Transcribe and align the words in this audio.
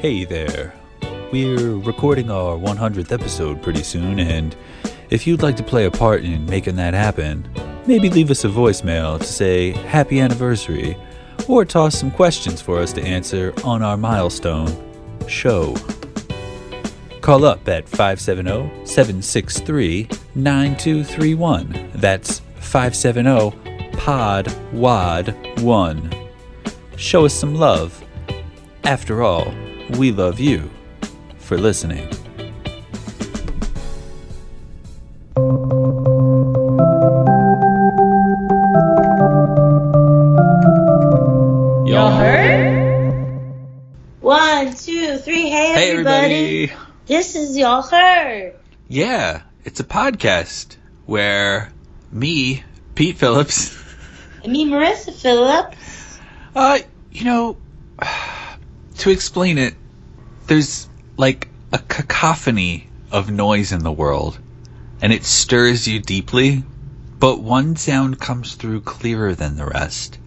Hey 0.00 0.26
there. 0.26 0.74
We're 1.32 1.78
recording 1.78 2.30
our 2.30 2.58
100th 2.58 3.10
episode 3.12 3.62
pretty 3.62 3.82
soon, 3.82 4.20
and 4.20 4.54
if 5.08 5.26
you'd 5.26 5.42
like 5.42 5.56
to 5.56 5.62
play 5.62 5.86
a 5.86 5.90
part 5.90 6.22
in 6.22 6.44
making 6.44 6.76
that 6.76 6.92
happen, 6.92 7.48
maybe 7.86 8.10
leave 8.10 8.30
us 8.30 8.44
a 8.44 8.48
voicemail 8.48 9.18
to 9.18 9.24
say 9.24 9.70
happy 9.70 10.20
anniversary, 10.20 10.98
or 11.48 11.64
toss 11.64 11.98
some 11.98 12.10
questions 12.10 12.60
for 12.60 12.78
us 12.78 12.92
to 12.92 13.02
answer 13.02 13.54
on 13.64 13.82
our 13.82 13.96
milestone 13.96 14.70
show. 15.28 15.74
Call 17.22 17.46
up 17.46 17.66
at 17.66 17.88
570 17.88 18.84
763 18.84 20.10
9231. 20.34 21.90
That's 21.94 22.40
570 22.56 23.96
Pod 23.96 24.54
Wad 24.74 25.34
1. 25.62 26.14
Show 26.96 27.24
us 27.24 27.32
some 27.32 27.54
love. 27.54 28.04
After 28.84 29.22
all, 29.22 29.52
we 29.90 30.12
love 30.12 30.40
you 30.40 30.70
for 31.38 31.56
listening. 31.58 32.08
Y'all 41.86 42.10
heard? 42.10 43.40
One, 44.20 44.74
two, 44.74 45.16
three. 45.18 45.48
Hey, 45.48 45.72
Hey, 45.72 45.90
everybody. 45.92 46.64
everybody! 46.64 46.72
This 47.06 47.34
is 47.36 47.56
Y'all 47.56 47.80
Heard. 47.80 48.54
Yeah, 48.88 49.42
it's 49.64 49.80
a 49.80 49.84
podcast 49.84 50.76
where 51.06 51.72
me, 52.12 52.62
Pete 52.94 53.16
Phillips, 53.16 53.74
And 54.44 54.52
me, 54.52 54.66
Marissa 54.66 55.14
Phillips. 55.14 56.18
uh, 56.54 56.78
you 57.10 57.24
know, 57.24 57.56
to 58.98 59.10
explain 59.10 59.58
it, 59.58 59.74
there's 60.46 60.88
like 61.16 61.48
a 61.72 61.78
cacophony 61.78 62.88
of 63.10 63.30
noise 63.30 63.72
in 63.72 63.82
the 63.82 63.92
world, 63.92 64.38
and 65.00 65.12
it 65.12 65.24
stirs 65.24 65.86
you 65.86 66.00
deeply, 66.00 66.64
but 67.18 67.40
one 67.42 67.76
sound 67.76 68.20
comes 68.20 68.54
through 68.54 68.82
clearer 68.82 69.34
than 69.34 69.56
the 69.56 69.66
rest. 69.66 70.18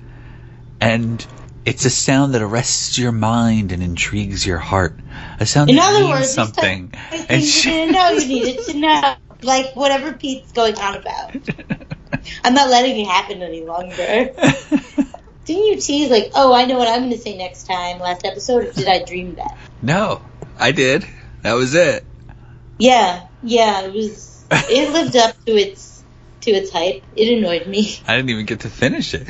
And 0.81 1.25
it's 1.65 1.85
a 1.85 1.89
sound 1.89 2.33
that 2.33 2.41
arrests 2.41 2.97
your 2.97 3.11
mind 3.11 3.71
and 3.71 3.83
intrigues 3.83 4.45
your 4.45 4.57
heart. 4.57 4.99
A 5.39 5.45
sound 5.45 5.69
In 5.69 5.75
that 5.75 5.89
other 5.89 5.99
means 6.05 6.11
words, 6.11 6.29
something. 6.33 6.93
And 7.29 7.43
she- 7.43 7.69
you 7.69 7.75
didn't 7.75 7.93
know 7.93 8.09
you 8.11 8.27
needed 8.27 8.65
to 8.65 8.73
know. 8.79 9.15
Like, 9.41 9.75
whatever 9.75 10.13
Pete's 10.13 10.51
going 10.51 10.77
on 10.77 10.95
about. 10.97 11.35
I'm 12.43 12.53
not 12.53 12.69
letting 12.69 12.99
it 12.99 13.07
happen 13.07 13.41
any 13.41 13.65
longer. 13.65 14.31
Didn't 15.49 15.65
you 15.65 15.81
tease, 15.81 16.11
like, 16.11 16.31
oh, 16.35 16.53
I 16.53 16.65
know 16.65 16.77
what 16.77 16.87
I'm 16.87 16.99
going 16.99 17.11
to 17.11 17.17
say 17.17 17.35
next 17.35 17.65
time, 17.65 17.97
last 17.97 18.23
episode? 18.23 18.67
Or 18.67 18.71
did 18.71 18.87
I 18.87 19.03
dream 19.03 19.33
that? 19.33 19.57
no, 19.81 20.21
I 20.59 20.71
did. 20.71 21.07
That 21.41 21.53
was 21.53 21.73
it. 21.73 22.05
Yeah, 22.77 23.25
yeah, 23.41 23.81
it 23.81 23.91
was. 23.91 24.45
It 24.51 24.93
lived 24.93 25.15
up 25.15 25.43
to 25.45 25.51
its 25.53 26.03
to 26.41 26.51
its 26.51 26.71
hype. 26.71 27.03
It 27.15 27.35
annoyed 27.35 27.65
me. 27.65 27.97
I 28.07 28.15
didn't 28.15 28.29
even 28.29 28.45
get 28.45 28.59
to 28.59 28.69
finish 28.69 29.15
it. 29.15 29.27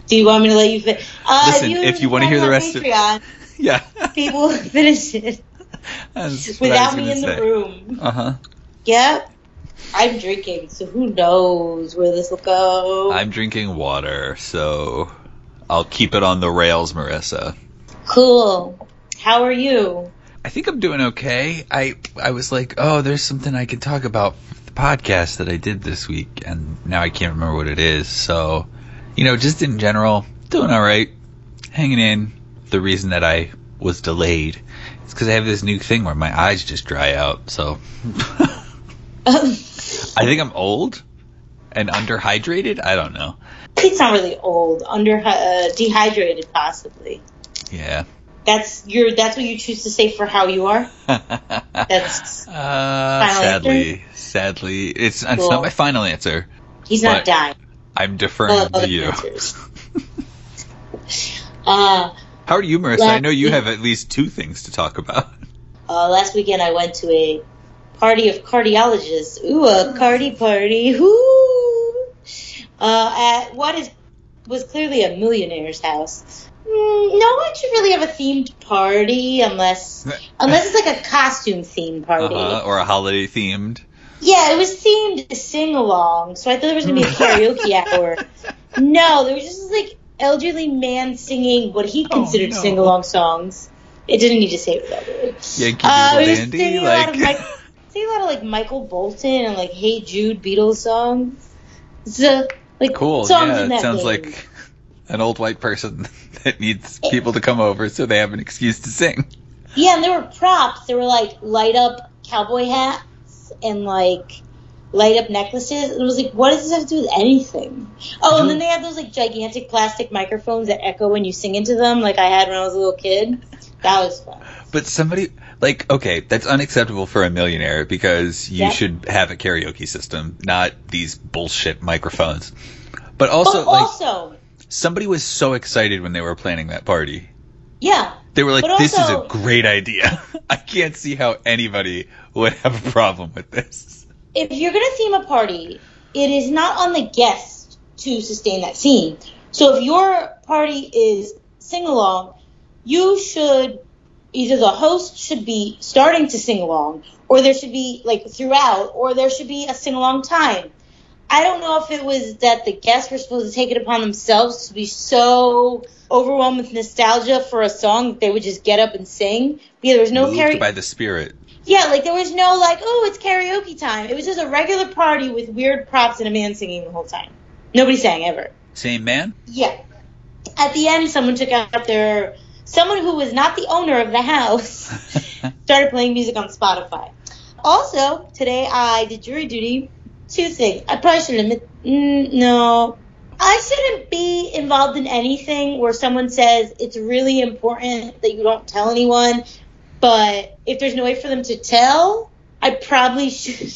Do 0.08 0.16
you 0.16 0.26
want 0.26 0.42
me 0.42 0.48
to 0.48 0.56
let 0.56 0.70
you 0.70 0.80
finish? 0.80 1.08
Uh, 1.24 1.44
Listen, 1.46 1.70
if 1.70 2.02
you 2.02 2.10
wanna 2.10 2.26
hear 2.26 2.40
the 2.40 2.50
rest 2.50 2.74
of- 2.74 2.82
Patreon, 2.82 3.22
yeah. 3.56 3.78
people 4.16 4.48
finish 4.50 5.14
it 5.14 5.44
That's 6.12 6.58
what 6.58 6.72
I 6.72 6.90
without 6.90 6.96
me 6.96 7.12
in 7.12 7.20
the 7.20 7.40
room. 7.40 7.98
Uh 8.02 8.10
huh. 8.10 8.32
Yep. 8.84 9.30
I'm 9.94 10.18
drinking, 10.18 10.68
so 10.70 10.86
who 10.86 11.08
knows 11.08 11.96
where 11.96 12.10
this 12.12 12.30
will 12.30 12.38
go. 12.38 13.12
I'm 13.12 13.30
drinking 13.30 13.74
water, 13.76 14.36
so 14.36 15.10
I'll 15.68 15.84
keep 15.84 16.14
it 16.14 16.22
on 16.22 16.40
the 16.40 16.50
rails, 16.50 16.92
Marissa. 16.92 17.56
Cool. 18.06 18.88
How 19.18 19.44
are 19.44 19.52
you? 19.52 20.12
I 20.44 20.50
think 20.50 20.66
I'm 20.66 20.78
doing 20.78 21.00
okay. 21.00 21.64
I 21.70 21.94
I 22.22 22.32
was 22.32 22.52
like, 22.52 22.74
oh, 22.76 23.00
there's 23.00 23.22
something 23.22 23.54
I 23.54 23.64
can 23.64 23.80
talk 23.80 24.04
about 24.04 24.34
the 24.66 24.72
podcast 24.72 25.38
that 25.38 25.48
I 25.48 25.56
did 25.56 25.82
this 25.82 26.06
week, 26.06 26.42
and 26.46 26.84
now 26.84 27.00
I 27.00 27.08
can't 27.08 27.32
remember 27.32 27.56
what 27.56 27.68
it 27.68 27.78
is. 27.78 28.08
So, 28.08 28.66
you 29.16 29.24
know, 29.24 29.36
just 29.38 29.62
in 29.62 29.78
general, 29.78 30.26
doing 30.50 30.70
all 30.70 30.82
right, 30.82 31.08
hanging 31.70 31.98
in. 31.98 32.32
The 32.70 32.80
reason 32.80 33.10
that 33.10 33.24
I 33.24 33.52
was 33.78 34.00
delayed 34.00 34.60
is 35.06 35.14
because 35.14 35.28
I 35.28 35.32
have 35.32 35.44
this 35.44 35.62
new 35.62 35.78
thing 35.78 36.04
where 36.04 36.14
my 36.14 36.36
eyes 36.38 36.64
just 36.64 36.84
dry 36.84 37.14
out. 37.14 37.48
So, 37.48 37.78
I 39.26 40.24
think 40.24 40.40
I'm 40.40 40.52
old 40.52 41.02
and 41.72 41.88
underhydrated. 41.88 42.84
I 42.84 42.94
don't 42.94 43.14
know. 43.14 43.36
Pete's 43.76 43.98
not 43.98 44.12
really 44.12 44.36
old, 44.36 44.82
under 44.86 45.20
uh, 45.24 45.68
dehydrated 45.76 46.46
possibly. 46.52 47.22
Yeah. 47.70 48.04
That's 48.44 48.86
your. 48.86 49.14
That's 49.14 49.36
what 49.36 49.46
you 49.46 49.56
choose 49.56 49.84
to 49.84 49.90
say 49.90 50.10
for 50.10 50.26
how 50.26 50.48
you 50.48 50.66
are. 50.66 50.90
That's. 51.06 52.46
Uh, 52.46 53.28
sadly, 53.28 54.04
sadly, 54.12 54.88
it's 54.88 55.22
it's 55.22 55.48
not 55.48 55.62
my 55.62 55.70
final 55.70 56.04
answer. 56.04 56.46
He's 56.86 57.02
not 57.02 57.24
dying. 57.24 57.54
I'm 57.96 58.18
deferring 58.18 58.68
to 58.68 58.88
you. 58.88 59.04
uh, 61.66 62.12
How 62.46 62.56
are 62.56 62.62
you, 62.62 62.78
Marissa? 62.80 63.08
I 63.08 63.20
know 63.20 63.30
you 63.30 63.50
have 63.50 63.66
at 63.66 63.80
least 63.80 64.10
two 64.10 64.26
things 64.26 64.64
to 64.64 64.72
talk 64.72 64.98
about. 64.98 65.32
uh, 65.88 66.08
last 66.10 66.34
weekend 66.34 66.60
I 66.60 66.72
went 66.72 66.94
to 66.96 67.10
a 67.10 67.42
party 67.98 68.28
of 68.28 68.44
cardiologists. 68.44 69.42
Ooh, 69.44 69.66
a 69.66 69.94
cardi 69.98 70.32
party. 70.32 70.98
Whoo! 70.98 72.06
Uh, 72.78 73.14
at 73.48 73.54
what 73.54 73.74
is 73.76 73.90
was 74.46 74.64
clearly 74.64 75.04
a 75.04 75.16
millionaire's 75.16 75.80
house. 75.80 76.48
Mm, 76.66 77.18
no 77.18 77.36
one 77.36 77.54
should 77.56 77.70
really 77.72 77.92
have 77.92 78.02
a 78.02 78.06
themed 78.12 78.58
party 78.60 79.40
unless 79.40 80.04
unless 80.40 80.66
it's 80.74 80.86
like 80.86 80.98
a 80.98 81.08
costume 81.08 81.60
themed 81.60 82.06
party. 82.06 82.34
Uh-huh, 82.34 82.62
or 82.66 82.78
a 82.78 82.84
holiday 82.84 83.26
themed. 83.26 83.82
Yeah, 84.20 84.52
it 84.52 84.58
was 84.58 84.82
themed 84.82 85.28
to 85.28 85.36
sing 85.36 85.74
along, 85.76 86.36
so 86.36 86.50
I 86.50 86.54
thought 86.54 86.62
there 86.62 86.74
was 86.74 86.84
gonna 86.86 86.96
be 86.96 87.02
a 87.02 87.06
karaoke 87.20 87.72
hour. 87.74 88.18
No, 88.76 89.24
there 89.24 89.34
was 89.34 89.44
just 89.44 89.70
like 89.70 89.98
elderly 90.18 90.68
man 90.68 91.16
singing 91.16 91.72
what 91.72 91.86
he 91.86 92.04
Oh, 92.10 92.10
considered 92.10 92.50
no. 92.50 92.56
sing 92.56 92.78
along 92.78 93.02
songs. 93.02 93.68
It 94.06 94.18
didn't 94.18 94.38
need 94.38 94.50
to 94.50 94.58
say 94.58 94.72
it 94.72 94.90
that 94.90 95.06
way. 95.06 95.34
Yankee 95.56 95.86
Uh, 95.86 96.10
Doodle 96.10 96.18
it 96.20 96.28
was 96.30 96.38
Dandy, 96.38 96.58
singing 96.58 96.78
a 96.78 96.82
lot 96.82 97.08
of 97.10 97.20
like 97.20 97.38
Mike, 97.94 98.04
a 98.04 98.10
lot 98.12 98.20
of 98.22 98.26
like 98.26 98.42
Michael 98.42 98.86
Bolton 98.86 99.44
and 99.46 99.56
like 99.56 99.70
Hey 99.72 100.00
Jude 100.00 100.42
Beatles 100.42 100.76
songs. 100.76 101.50
So 102.06 102.46
like 102.80 102.94
cool. 102.94 103.24
songs 103.24 103.48
Yeah, 103.48 103.60
in 103.60 103.66
it 103.66 103.68
that 103.70 103.80
sounds 103.82 103.98
vein. 104.02 104.06
like 104.06 104.48
an 105.08 105.20
old 105.20 105.38
white 105.38 105.60
person 105.60 106.06
that 106.44 106.60
needs 106.60 106.98
people 107.10 107.32
to 107.32 107.40
come 107.40 107.60
over 107.60 107.88
so 107.88 108.06
they 108.06 108.18
have 108.18 108.32
an 108.32 108.40
excuse 108.40 108.80
to 108.80 108.88
sing. 108.88 109.26
Yeah, 109.74 109.94
and 109.96 110.04
there 110.04 110.20
were 110.20 110.26
props. 110.26 110.86
There 110.86 110.96
were 110.96 111.04
like 111.04 111.38
light 111.42 111.76
up 111.76 112.12
cowboy 112.28 112.66
hats 112.66 113.52
and 113.62 113.84
like 113.84 114.42
light 114.92 115.16
up 115.16 115.28
necklaces. 115.30 115.90
And 115.90 116.00
it 116.00 116.04
was 116.04 116.16
like, 116.16 116.32
what 116.32 116.50
does 116.50 116.62
this 116.62 116.72
have 116.72 116.82
to 116.82 116.88
do 116.88 117.02
with 117.02 117.10
anything? 117.16 117.90
Oh, 118.22 118.40
and 118.40 118.48
then 118.48 118.58
they 118.58 118.66
had 118.66 118.84
those 118.84 118.96
like 118.96 119.12
gigantic 119.12 119.68
plastic 119.68 120.12
microphones 120.12 120.68
that 120.68 120.84
echo 120.84 121.08
when 121.08 121.24
you 121.24 121.32
sing 121.32 121.54
into 121.54 121.74
them, 121.74 122.00
like 122.00 122.18
I 122.18 122.26
had 122.26 122.48
when 122.48 122.56
I 122.56 122.60
was 122.64 122.74
a 122.74 122.78
little 122.78 122.92
kid. 122.94 123.44
That 123.82 124.04
was 124.04 124.20
fun. 124.20 124.40
But 124.72 124.86
somebody 124.86 125.28
like 125.60 125.90
okay, 125.90 126.20
that's 126.20 126.46
unacceptable 126.46 127.06
for 127.06 127.24
a 127.24 127.30
millionaire 127.30 127.86
because 127.86 128.50
you 128.50 128.66
Yep. 128.66 128.72
should 128.72 129.04
have 129.08 129.30
a 129.30 129.36
karaoke 129.36 129.88
system, 129.88 130.38
not 130.44 130.72
these 130.90 131.16
bullshit 131.16 131.82
microphones. 131.82 132.52
But 133.18 133.30
also 133.30 133.64
but 133.64 133.70
like 133.70 133.80
also, 133.82 134.38
somebody 134.68 135.06
was 135.06 135.24
so 135.24 135.54
excited 135.54 136.00
when 136.02 136.12
they 136.12 136.20
were 136.20 136.36
planning 136.36 136.68
that 136.68 136.84
party. 136.84 137.30
yeah, 137.80 138.14
They 138.34 138.42
were 138.44 138.52
like, 138.52 138.64
"This 138.78 138.98
is 138.98 139.10
a 139.10 139.16
great 139.28 139.66
idea." 139.66 140.22
I 140.50 140.56
can't 140.56 140.96
see 140.96 141.14
how 141.14 141.36
anybody 141.46 142.08
would 142.34 142.52
have 142.54 142.86
a 142.86 142.90
problem 142.90 143.32
with 143.34 143.50
this. 143.50 144.06
if 144.34 144.52
you're 144.52 144.72
going 144.72 144.84
to 144.84 144.96
theme 144.96 145.14
a 145.14 145.24
party, 145.24 145.84
it 146.14 146.30
is 146.30 146.50
not 146.50 146.78
on 146.80 146.92
the 146.92 147.10
guest 147.14 147.78
to 148.00 148.20
sustain 148.20 148.62
that 148.62 148.76
theme. 148.76 149.18
So 149.52 149.76
if 149.76 149.84
your 149.84 150.30
party 150.46 150.80
is 150.94 151.32
sing 151.60 151.86
along, 151.86 152.34
you 152.84 153.18
should 153.20 153.78
either 154.34 154.56
the 154.58 154.68
host 154.68 155.16
should 155.16 155.46
be 155.46 155.78
starting 155.80 156.28
to 156.28 156.38
sing 156.38 156.60
along, 156.60 157.04
or 157.28 157.40
there 157.40 157.54
should 157.54 157.72
be 157.72 158.02
like 158.04 158.28
throughout, 158.28 158.92
or 158.94 159.14
there 159.14 159.30
should 159.30 159.48
be 159.48 159.66
a 159.66 159.74
sing 159.74 159.94
along 159.94 160.22
time. 160.22 160.70
I 161.30 161.42
don't 161.42 161.60
know 161.60 161.82
if 161.82 161.90
it 161.90 162.04
was 162.04 162.36
that 162.38 162.64
the 162.64 162.72
guests 162.72 163.10
were 163.10 163.18
supposed 163.18 163.48
to 163.48 163.54
take 163.54 163.70
it 163.70 163.80
upon 163.80 164.02
themselves 164.02 164.68
to 164.68 164.74
be 164.74 164.84
so 164.86 165.84
overwhelmed 166.10 166.58
with 166.58 166.72
nostalgia 166.72 167.40
for 167.40 167.62
a 167.62 167.70
song 167.70 168.10
that 168.10 168.20
they 168.20 168.30
would 168.30 168.42
just 168.42 168.62
get 168.62 168.78
up 168.78 168.94
and 168.94 169.08
sing. 169.08 169.60
Yeah, 169.80 169.94
there 169.94 170.02
was 170.02 170.12
no 170.12 170.26
karaoke. 170.26 170.60
by 170.60 170.72
the 170.72 170.82
spirit. 170.82 171.34
Yeah, 171.64 171.86
like 171.86 172.04
there 172.04 172.12
was 172.12 172.32
no 172.32 172.58
like, 172.58 172.80
oh, 172.82 173.04
it's 173.08 173.18
karaoke 173.18 173.78
time. 173.78 174.10
It 174.10 174.14
was 174.14 174.26
just 174.26 174.38
a 174.38 174.48
regular 174.48 174.88
party 174.92 175.30
with 175.30 175.48
weird 175.48 175.88
props 175.88 176.18
and 176.20 176.28
a 176.28 176.30
man 176.30 176.54
singing 176.54 176.84
the 176.84 176.90
whole 176.90 177.04
time. 177.04 177.30
Nobody 177.74 177.96
sang 177.96 178.24
ever. 178.24 178.50
Same 178.74 179.04
man. 179.04 179.32
Yeah. 179.46 179.80
At 180.58 180.74
the 180.74 180.88
end, 180.88 181.10
someone 181.10 181.36
took 181.36 181.50
out 181.50 181.86
their 181.86 182.36
someone 182.64 182.98
who 182.98 183.16
was 183.16 183.32
not 183.32 183.56
the 183.56 183.66
owner 183.68 184.00
of 184.00 184.10
the 184.10 184.22
house 184.22 184.90
started 185.64 185.90
playing 185.90 186.14
music 186.14 186.36
on 186.36 186.48
Spotify. 186.48 187.10
Also, 187.62 188.28
today 188.34 188.68
I 188.70 189.06
did 189.06 189.22
jury 189.22 189.46
duty. 189.46 189.90
Two 190.28 190.48
things. 190.48 190.82
I 190.88 190.96
probably 190.96 191.20
shouldn't 191.20 191.52
admit. 191.52 191.68
Mm, 191.84 192.32
no, 192.32 192.98
I 193.38 193.60
shouldn't 193.60 194.10
be 194.10 194.50
involved 194.54 194.96
in 194.96 195.06
anything 195.06 195.78
where 195.78 195.92
someone 195.92 196.30
says 196.30 196.72
it's 196.80 196.96
really 196.96 197.40
important 197.40 198.20
that 198.22 198.34
you 198.34 198.42
don't 198.42 198.66
tell 198.66 198.90
anyone, 198.90 199.44
but 200.00 200.58
if 200.66 200.78
there's 200.78 200.94
no 200.94 201.04
way 201.04 201.14
for 201.14 201.28
them 201.28 201.42
to 201.42 201.56
tell, 201.56 202.30
I 202.60 202.70
probably 202.70 203.30
should. 203.30 203.72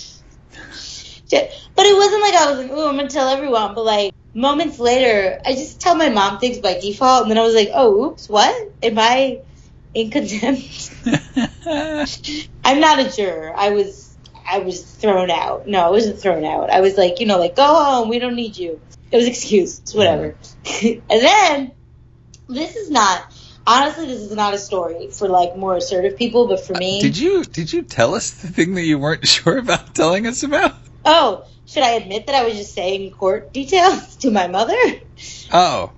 but 1.30 1.86
it 1.86 1.96
wasn't 1.96 2.22
like 2.22 2.34
I 2.34 2.50
was 2.50 2.58
like, 2.58 2.70
oh, 2.72 2.88
I'm 2.88 2.96
gonna 2.96 3.08
tell 3.08 3.28
everyone. 3.28 3.74
But 3.74 3.84
like 3.84 4.14
moments 4.34 4.78
later, 4.78 5.40
I 5.44 5.52
just 5.54 5.80
tell 5.80 5.94
my 5.94 6.08
mom 6.08 6.38
things 6.38 6.58
by 6.58 6.78
default, 6.78 7.22
and 7.22 7.30
then 7.30 7.38
I 7.38 7.42
was 7.42 7.54
like, 7.54 7.70
oh, 7.72 8.04
oops, 8.04 8.28
what? 8.28 8.72
Am 8.82 8.98
I 8.98 9.40
in 9.94 10.10
contempt? 10.10 10.94
I'm 12.64 12.80
not 12.80 12.98
a 13.00 13.10
juror. 13.14 13.52
I 13.56 13.70
was 13.70 14.16
I 14.50 14.60
was 14.60 14.82
thrown 14.82 15.30
out. 15.30 15.66
No, 15.66 15.80
I 15.80 15.90
wasn't 15.90 16.18
thrown 16.18 16.44
out. 16.44 16.70
I 16.70 16.80
was 16.80 16.96
like, 16.96 17.20
you 17.20 17.26
know, 17.26 17.38
like 17.38 17.56
go 17.56 17.66
home. 17.66 18.08
We 18.08 18.18
don't 18.18 18.36
need 18.36 18.56
you. 18.56 18.80
It 19.10 19.16
was 19.16 19.26
excused, 19.26 19.92
whatever. 19.94 20.36
and 20.82 21.02
then 21.08 21.72
this 22.48 22.76
is 22.76 22.90
not 22.90 23.34
honestly 23.66 24.06
this 24.06 24.20
is 24.20 24.34
not 24.34 24.54
a 24.54 24.58
story 24.58 25.10
for 25.10 25.28
like 25.28 25.56
more 25.56 25.76
assertive 25.76 26.16
people, 26.16 26.48
but 26.48 26.64
for 26.64 26.74
me, 26.74 27.00
Did 27.00 27.18
you 27.18 27.44
did 27.44 27.72
you 27.72 27.82
tell 27.82 28.14
us 28.14 28.30
the 28.30 28.48
thing 28.48 28.74
that 28.74 28.84
you 28.84 28.98
weren't 28.98 29.26
sure 29.36 29.58
about 29.58 29.94
telling 29.94 30.26
us 30.26 30.42
about? 30.42 30.74
oh, 31.04 31.44
should 31.68 31.82
I 31.82 31.90
admit 31.92 32.26
that 32.26 32.34
I 32.34 32.44
was 32.44 32.56
just 32.56 32.74
saying 32.74 33.10
court 33.12 33.52
details 33.52 34.16
to 34.22 34.30
my 34.30 34.48
mother? 34.48 34.74
Oh, 35.52 35.92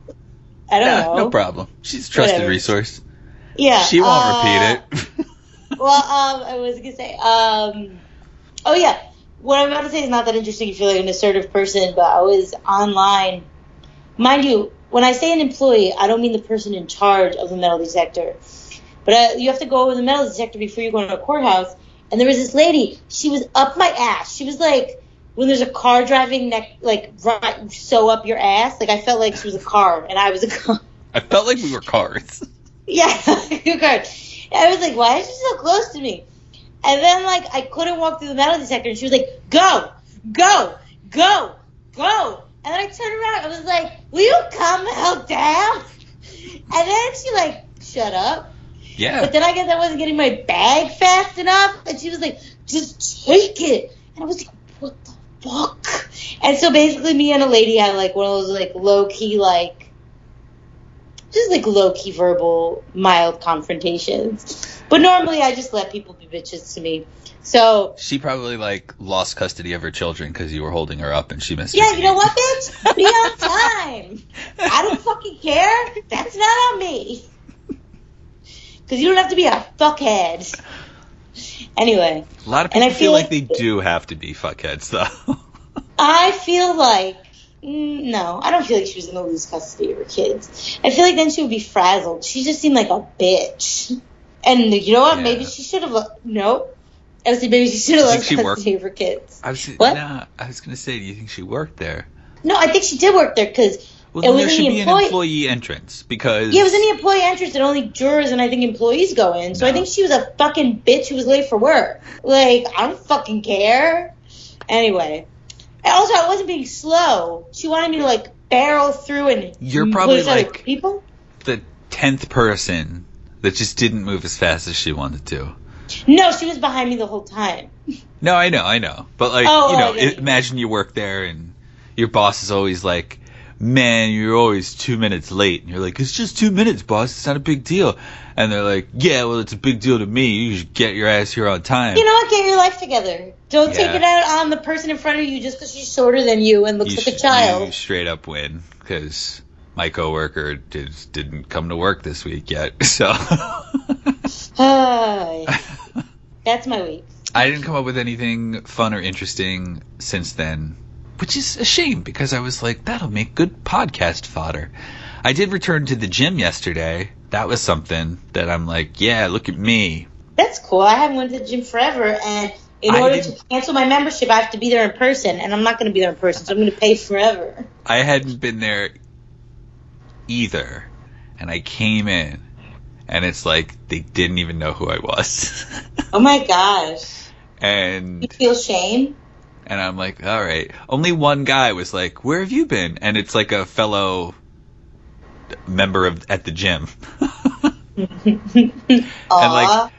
I 0.70 0.78
don't 0.80 0.88
yeah, 0.88 1.00
know. 1.06 1.14
no 1.16 1.30
problem. 1.30 1.68
She's 1.82 2.08
a 2.08 2.10
trusted 2.10 2.34
Whatever. 2.38 2.50
resource. 2.50 3.00
Yeah, 3.56 3.84
She 3.84 4.00
won't 4.00 4.24
uh, 4.24 4.34
repeat 4.34 4.62
it. 4.62 5.26
well, 5.78 5.92
um, 6.02 6.42
I 6.42 6.56
was 6.58 6.76
gonna 6.76 6.96
say, 6.96 7.14
um, 7.14 8.00
oh 8.66 8.74
yeah, 8.74 8.98
what 9.40 9.58
I'm 9.60 9.70
about 9.70 9.82
to 9.82 9.90
say 9.90 10.02
is 10.02 10.10
not 10.10 10.26
that 10.26 10.34
interesting 10.36 10.68
if 10.68 10.80
you're 10.80 10.90
like 10.90 11.00
an 11.00 11.08
assertive 11.08 11.52
person, 11.52 11.94
but 11.94 12.04
I 12.04 12.22
was 12.22 12.54
online. 12.66 13.44
Mind 14.16 14.44
you, 14.44 14.72
when 14.90 15.04
I 15.04 15.12
say 15.12 15.32
an 15.32 15.40
employee, 15.40 15.92
I 15.98 16.06
don't 16.08 16.20
mean 16.20 16.32
the 16.32 16.40
person 16.40 16.74
in 16.74 16.86
charge 16.88 17.36
of 17.36 17.48
the 17.48 17.56
metal 17.56 17.78
detector, 17.78 18.34
but 19.04 19.14
uh, 19.14 19.28
you 19.36 19.50
have 19.50 19.60
to 19.60 19.66
go 19.66 19.84
over 19.86 19.94
the 19.94 20.02
metal 20.02 20.28
detector 20.28 20.58
before 20.58 20.82
you 20.82 20.90
go 20.90 20.98
into 21.00 21.14
a 21.14 21.18
courthouse. 21.24 21.74
And 22.10 22.20
there 22.20 22.26
was 22.26 22.38
this 22.38 22.54
lady. 22.54 22.98
She 23.08 23.28
was 23.28 23.44
up 23.54 23.76
my 23.76 23.86
ass. 23.86 24.34
She 24.34 24.44
was 24.44 24.58
like 24.58 24.99
when 25.34 25.48
there's 25.48 25.60
a 25.60 25.70
car 25.70 26.04
driving 26.04 26.48
neck, 26.48 26.76
like 26.80 27.12
right, 27.24 27.70
so 27.72 28.08
up 28.08 28.26
your 28.26 28.38
ass. 28.38 28.80
Like 28.80 28.90
I 28.90 29.00
felt 29.00 29.20
like 29.20 29.36
she 29.36 29.48
was 29.48 29.54
a 29.54 29.64
car 29.64 30.04
and 30.08 30.18
I 30.18 30.30
was 30.30 30.42
a 30.42 30.50
car. 30.50 30.80
I 31.14 31.20
felt 31.20 31.46
like 31.46 31.58
we 31.58 31.72
were 31.72 31.80
cars. 31.80 32.42
Yeah, 32.86 33.06
you. 33.64 33.78
I 33.80 34.68
was 34.68 34.80
like, 34.80 34.96
why 34.96 35.18
is 35.18 35.26
she 35.26 35.32
so 35.32 35.56
close 35.58 35.90
to 35.90 36.00
me? 36.00 36.24
And 36.82 37.00
then 37.00 37.22
like 37.22 37.44
I 37.54 37.60
couldn't 37.60 37.98
walk 37.98 38.18
through 38.18 38.28
the 38.28 38.34
metal 38.34 38.58
detector, 38.58 38.88
and 38.88 38.98
she 38.98 39.04
was 39.04 39.12
like, 39.12 39.28
go, 39.48 39.92
go, 40.32 40.74
go, 41.08 41.54
go. 41.94 42.44
And 42.64 42.74
then 42.74 42.80
I 42.80 42.86
turned 42.86 43.20
around, 43.20 43.44
I 43.44 43.48
was 43.48 43.64
like, 43.64 43.92
will 44.10 44.22
you 44.22 44.36
come 44.50 44.86
help 44.86 45.28
down? 45.28 45.84
And 46.42 46.88
then 46.88 47.14
she 47.14 47.32
like, 47.32 47.64
shut 47.80 48.12
up. 48.12 48.52
Yeah. 48.96 49.20
But 49.20 49.32
then 49.32 49.42
I 49.42 49.54
guess 49.54 49.70
I 49.70 49.76
wasn't 49.76 49.98
getting 49.98 50.16
my 50.16 50.42
bag 50.46 50.90
fast 50.92 51.38
enough, 51.38 51.76
and 51.86 51.98
she 51.98 52.10
was 52.10 52.20
like, 52.20 52.40
just 52.66 53.24
take 53.24 53.60
it. 53.60 53.96
And 54.14 54.24
I 54.24 54.26
was 54.26 54.44
like, 54.44 54.54
what 54.80 55.04
the 55.04 55.12
fuck? 55.40 55.86
And 56.42 56.56
so 56.56 56.72
basically, 56.72 57.14
me 57.14 57.32
and 57.32 57.42
a 57.42 57.46
lady 57.46 57.76
had 57.76 57.96
like 57.96 58.14
one 58.14 58.26
of 58.26 58.32
those 58.32 58.50
like 58.50 58.72
low 58.74 59.06
key 59.06 59.38
like 59.38 59.90
just 61.32 61.50
like 61.50 61.66
low 61.66 61.92
key 61.92 62.10
verbal, 62.12 62.82
mild 62.94 63.40
confrontations. 63.40 64.82
But 64.88 65.00
normally 65.00 65.40
I 65.40 65.54
just 65.54 65.72
let 65.72 65.92
people 65.92 66.14
be 66.14 66.26
bitches 66.26 66.74
to 66.74 66.80
me. 66.80 67.06
So 67.42 67.94
She 67.98 68.18
probably 68.18 68.56
like 68.56 68.94
lost 68.98 69.36
custody 69.36 69.72
of 69.72 69.82
her 69.82 69.90
children 69.90 70.32
because 70.32 70.52
you 70.52 70.62
were 70.62 70.70
holding 70.70 70.98
her 70.98 71.12
up 71.12 71.30
and 71.32 71.42
she 71.42 71.56
missed. 71.56 71.74
yeah, 71.74 71.92
you 71.92 72.02
know 72.02 72.14
what, 72.14 72.36
bitch? 72.36 72.96
Be 72.96 73.04
on 73.04 73.38
time. 73.38 74.22
I 74.58 74.82
don't 74.82 75.00
fucking 75.00 75.38
care. 75.38 75.94
That's 76.08 76.36
not 76.36 76.44
on 76.44 76.78
me. 76.80 77.24
Because 78.82 79.00
you 79.00 79.08
don't 79.08 79.16
have 79.16 79.30
to 79.30 79.36
be 79.36 79.46
a 79.46 79.64
fuckhead. 79.78 80.60
Anyway, 81.76 82.24
A 82.46 82.50
lot 82.50 82.66
of 82.66 82.72
And 82.74 82.82
I 82.82 82.88
people 82.88 82.98
feel 82.98 82.98
feel 82.98 83.12
like 83.12 83.22
like- 83.30 83.30
they 83.30 83.40
do 83.56 83.80
have 83.80 84.06
to 84.08 84.16
be 84.16 84.34
fuckheads 84.34 84.90
though. 84.90 85.36
I 85.98 86.32
feel 86.32 86.76
like 86.76 87.16
mm, 87.62 88.04
no, 88.10 88.40
I 88.42 88.50
don't 88.50 88.64
feel 88.66 88.78
like 88.78 88.86
she 88.86 88.96
was 88.98 89.06
gonna 89.06 89.26
lose 89.26 89.46
custody 89.46 89.92
of 89.92 89.98
her 89.98 90.04
kids. 90.04 90.78
I 90.82 90.90
feel 90.90 91.04
like 91.04 91.16
then 91.16 91.30
she 91.30 91.42
would 91.42 91.50
be 91.50 91.60
frazzled. 91.60 92.24
She 92.24 92.42
just 92.44 92.60
seemed 92.60 92.74
like 92.74 92.88
a 92.90 93.06
bitch. 93.18 94.00
And 94.44 94.72
you 94.72 94.94
know 94.94 95.02
what? 95.02 95.18
Yeah. 95.18 95.22
Maybe 95.24 95.44
she 95.44 95.62
should 95.62 95.82
have. 95.82 96.08
Nope. 96.24 96.76
I 97.26 97.30
was 97.30 97.42
maybe 97.42 97.68
she 97.68 97.76
should 97.76 97.98
have 97.98 98.24
she 98.24 98.36
custody 98.36 98.44
worked- 98.44 98.76
of 98.76 98.82
her 98.82 98.90
kids. 98.90 99.40
I 99.44 99.50
was 99.50 99.66
What? 99.76 99.94
Nah, 99.94 100.24
I 100.38 100.46
was 100.46 100.60
gonna 100.62 100.76
say, 100.76 100.98
do 100.98 101.04
you 101.04 101.14
think 101.14 101.28
she 101.30 101.42
worked 101.42 101.76
there? 101.76 102.08
No, 102.42 102.56
I 102.56 102.68
think 102.68 102.84
she 102.84 102.96
did 102.96 103.14
work 103.14 103.36
there 103.36 103.46
because 103.46 103.76
Well, 104.12 104.24
It 104.24 104.28
was 104.30 104.38
there 104.40 104.48
should 104.50 104.64
the 104.64 104.68
be 104.70 104.80
employee- 104.80 104.98
an 104.98 105.04
employee 105.06 105.48
entrance 105.48 106.02
because 106.02 106.52
yeah, 106.52 106.62
it 106.62 106.64
was 106.64 106.74
in 106.74 106.80
the 106.80 106.88
employee 106.88 107.22
entrance 107.22 107.54
and 107.54 107.62
only 107.62 107.82
jurors 107.82 108.32
and 108.32 108.40
I 108.42 108.48
think 108.48 108.62
employees 108.64 109.14
go 109.14 109.34
in. 109.34 109.54
So 109.54 109.66
I 109.66 109.72
think 109.72 109.86
she 109.86 110.02
was 110.02 110.10
a 110.10 110.32
fucking 110.36 110.82
bitch 110.84 111.06
who 111.08 111.14
was 111.14 111.26
late 111.26 111.48
for 111.48 111.56
work. 111.58 112.00
Like 112.24 112.66
I 112.76 112.88
don't 112.88 112.98
fucking 112.98 113.42
care. 113.42 114.14
Anyway, 114.68 115.26
and 115.84 115.92
also 115.94 116.14
I 116.14 116.26
wasn't 116.28 116.48
being 116.48 116.66
slow. 116.66 117.46
She 117.52 117.68
wanted 117.68 117.90
me 117.92 117.98
to 117.98 118.04
like 118.04 118.26
barrel 118.48 118.90
through 118.92 119.28
and 119.28 119.56
You're 119.60 119.90
probably 119.92 120.22
like- 120.24 120.64
people. 120.64 121.02
the 121.44 121.60
tenth 121.90 122.28
person 122.28 123.04
that 123.42 123.54
just 123.54 123.76
didn't 123.78 124.02
move 124.04 124.24
as 124.24 124.36
fast 124.36 124.66
as 124.66 124.76
she 124.76 124.92
wanted 124.92 125.24
to. 125.26 125.54
No, 126.08 126.32
she 126.32 126.46
was 126.46 126.58
behind 126.58 126.90
me 126.90 126.96
the 126.96 127.06
whole 127.06 127.22
time. 127.22 127.70
No, 128.20 128.34
I 128.34 128.48
know, 128.48 128.64
I 128.64 128.78
know, 128.78 129.06
but 129.16 129.32
like 129.32 129.46
Oh, 129.48 129.70
you 129.70 129.76
oh, 129.76 129.78
know, 129.78 129.90
oh, 129.92 129.94
yeah, 129.94 130.02
i- 130.02 130.06
yeah. 130.12 130.18
imagine 130.18 130.58
you 130.58 130.68
work 130.68 130.94
there 130.94 131.22
and 131.24 131.54
your 131.96 132.08
boss 132.08 132.42
is 132.42 132.50
always 132.50 132.84
like, 132.84 133.18
"Man, 133.60 134.10
you're 134.10 134.34
always 134.34 134.74
two 134.74 134.96
minutes 134.96 135.30
late," 135.30 135.60
and 135.60 135.70
you're 135.70 135.80
like, 135.80 136.00
"It's 136.00 136.12
just 136.12 136.38
two 136.38 136.50
minutes, 136.50 136.82
boss. 136.82 137.10
It's 137.10 137.26
not 137.26 137.36
a 137.36 137.40
big 137.40 137.62
deal." 137.62 137.96
And 138.36 138.50
they're 138.50 138.62
like, 138.62 138.88
"Yeah, 138.94 139.24
well, 139.24 139.40
it's 139.40 139.52
a 139.52 139.58
big 139.58 139.80
deal 139.80 139.98
to 139.98 140.06
me. 140.06 140.28
You 140.28 140.56
should 140.56 140.74
get 140.74 140.94
your 140.94 141.08
ass 141.08 141.30
here 141.30 141.46
on 141.46 141.62
time." 141.62 141.96
You 141.96 142.04
know 142.04 142.12
what? 142.12 142.30
Get 142.30 142.46
your 142.46 142.56
life 142.56 142.78
together. 142.78 143.32
Don't 143.50 143.74
take 143.74 143.90
it 143.90 144.02
out 144.02 144.40
on 144.40 144.50
the 144.50 144.56
person 144.56 144.90
in 144.90 144.98
front 144.98 145.18
of 145.18 145.24
you 145.24 145.40
just 145.40 145.58
because 145.58 145.74
she's 145.74 145.92
shorter 145.92 146.24
than 146.24 146.40
you 146.40 146.66
and 146.66 146.78
looks 146.78 146.92
you 146.92 146.98
like 146.98 147.08
a 147.08 147.18
child. 147.18 147.66
You 147.66 147.72
straight 147.72 148.06
up 148.06 148.26
win 148.26 148.62
because 148.78 149.42
my 149.74 149.88
coworker 149.88 150.56
did, 150.56 150.94
didn't 151.12 151.48
come 151.48 151.68
to 151.68 151.76
work 151.76 152.02
this 152.02 152.24
week 152.24 152.50
yet, 152.50 152.74
so. 152.84 153.12
That's 156.44 156.66
my 156.66 156.82
week. 156.82 157.04
I 157.34 157.48
didn't 157.48 157.64
come 157.64 157.76
up 157.76 157.84
with 157.84 157.98
anything 157.98 158.62
fun 158.62 158.94
or 158.94 159.00
interesting 159.00 159.82
since 159.98 160.32
then, 160.32 160.76
which 161.20 161.36
is 161.36 161.56
a 161.56 161.64
shame 161.64 162.02
because 162.02 162.32
I 162.32 162.40
was 162.40 162.62
like, 162.62 162.84
that'll 162.84 163.10
make 163.10 163.34
good 163.34 163.62
podcast 163.64 164.26
fodder. 164.26 164.70
I 165.22 165.32
did 165.32 165.52
return 165.52 165.86
to 165.86 165.96
the 165.96 166.06
gym 166.08 166.38
yesterday. 166.38 167.10
That 167.30 167.46
was 167.46 167.60
something 167.60 168.18
that 168.32 168.48
I'm 168.50 168.66
like, 168.66 169.00
yeah, 169.00 169.26
look 169.28 169.48
at 169.48 169.56
me. 169.58 170.08
That's 170.36 170.58
cool. 170.58 170.80
I 170.80 170.94
haven't 170.94 171.16
went 171.16 171.32
to 171.32 171.38
the 171.38 171.44
gym 171.44 171.62
forever, 171.62 172.16
and 172.24 172.52
in 172.80 172.94
I 172.94 173.00
order 173.02 173.16
didn't- 173.16 173.36
to 173.38 173.44
cancel 173.50 173.74
my 173.74 173.84
membership, 173.84 174.30
I 174.30 174.40
have 174.40 174.50
to 174.52 174.58
be 174.58 174.70
there 174.70 174.90
in 174.90 174.96
person, 174.96 175.38
and 175.38 175.52
I'm 175.52 175.62
not 175.62 175.78
going 175.78 175.90
to 175.90 175.92
be 175.92 176.00
there 176.00 176.10
in 176.10 176.16
person, 176.16 176.46
so 176.46 176.52
I'm 176.54 176.58
going 176.58 176.70
to 176.72 176.76
pay 176.78 176.96
forever. 176.96 177.66
I 177.84 177.98
hadn't 177.98 178.40
been 178.40 178.58
there 178.60 178.90
either, 180.26 180.84
and 181.38 181.50
I 181.50 181.60
came 181.60 182.08
in, 182.08 182.40
and 183.06 183.24
it's 183.24 183.44
like 183.44 183.74
they 183.88 184.00
didn't 184.00 184.38
even 184.38 184.58
know 184.58 184.72
who 184.72 184.88
I 184.88 184.98
was. 184.98 185.64
Oh 186.12 186.18
my 186.18 186.44
gosh. 186.44 187.28
and 187.58 188.22
You 188.22 188.28
feel 188.32 188.54
shame? 188.56 189.14
And 189.70 189.80
I'm 189.80 189.96
like, 189.96 190.26
all 190.26 190.42
right. 190.42 190.72
Only 190.88 191.12
one 191.12 191.44
guy 191.44 191.72
was 191.74 191.94
like, 191.94 192.24
where 192.24 192.40
have 192.40 192.50
you 192.50 192.66
been? 192.66 192.98
And 193.02 193.16
it's 193.16 193.36
like 193.36 193.52
a 193.52 193.64
fellow 193.64 194.34
member 195.66 196.06
of 196.06 196.28
at 196.28 196.42
the 196.42 196.50
gym. 196.50 196.88
Aw. 199.30 199.52
like, 199.52 199.92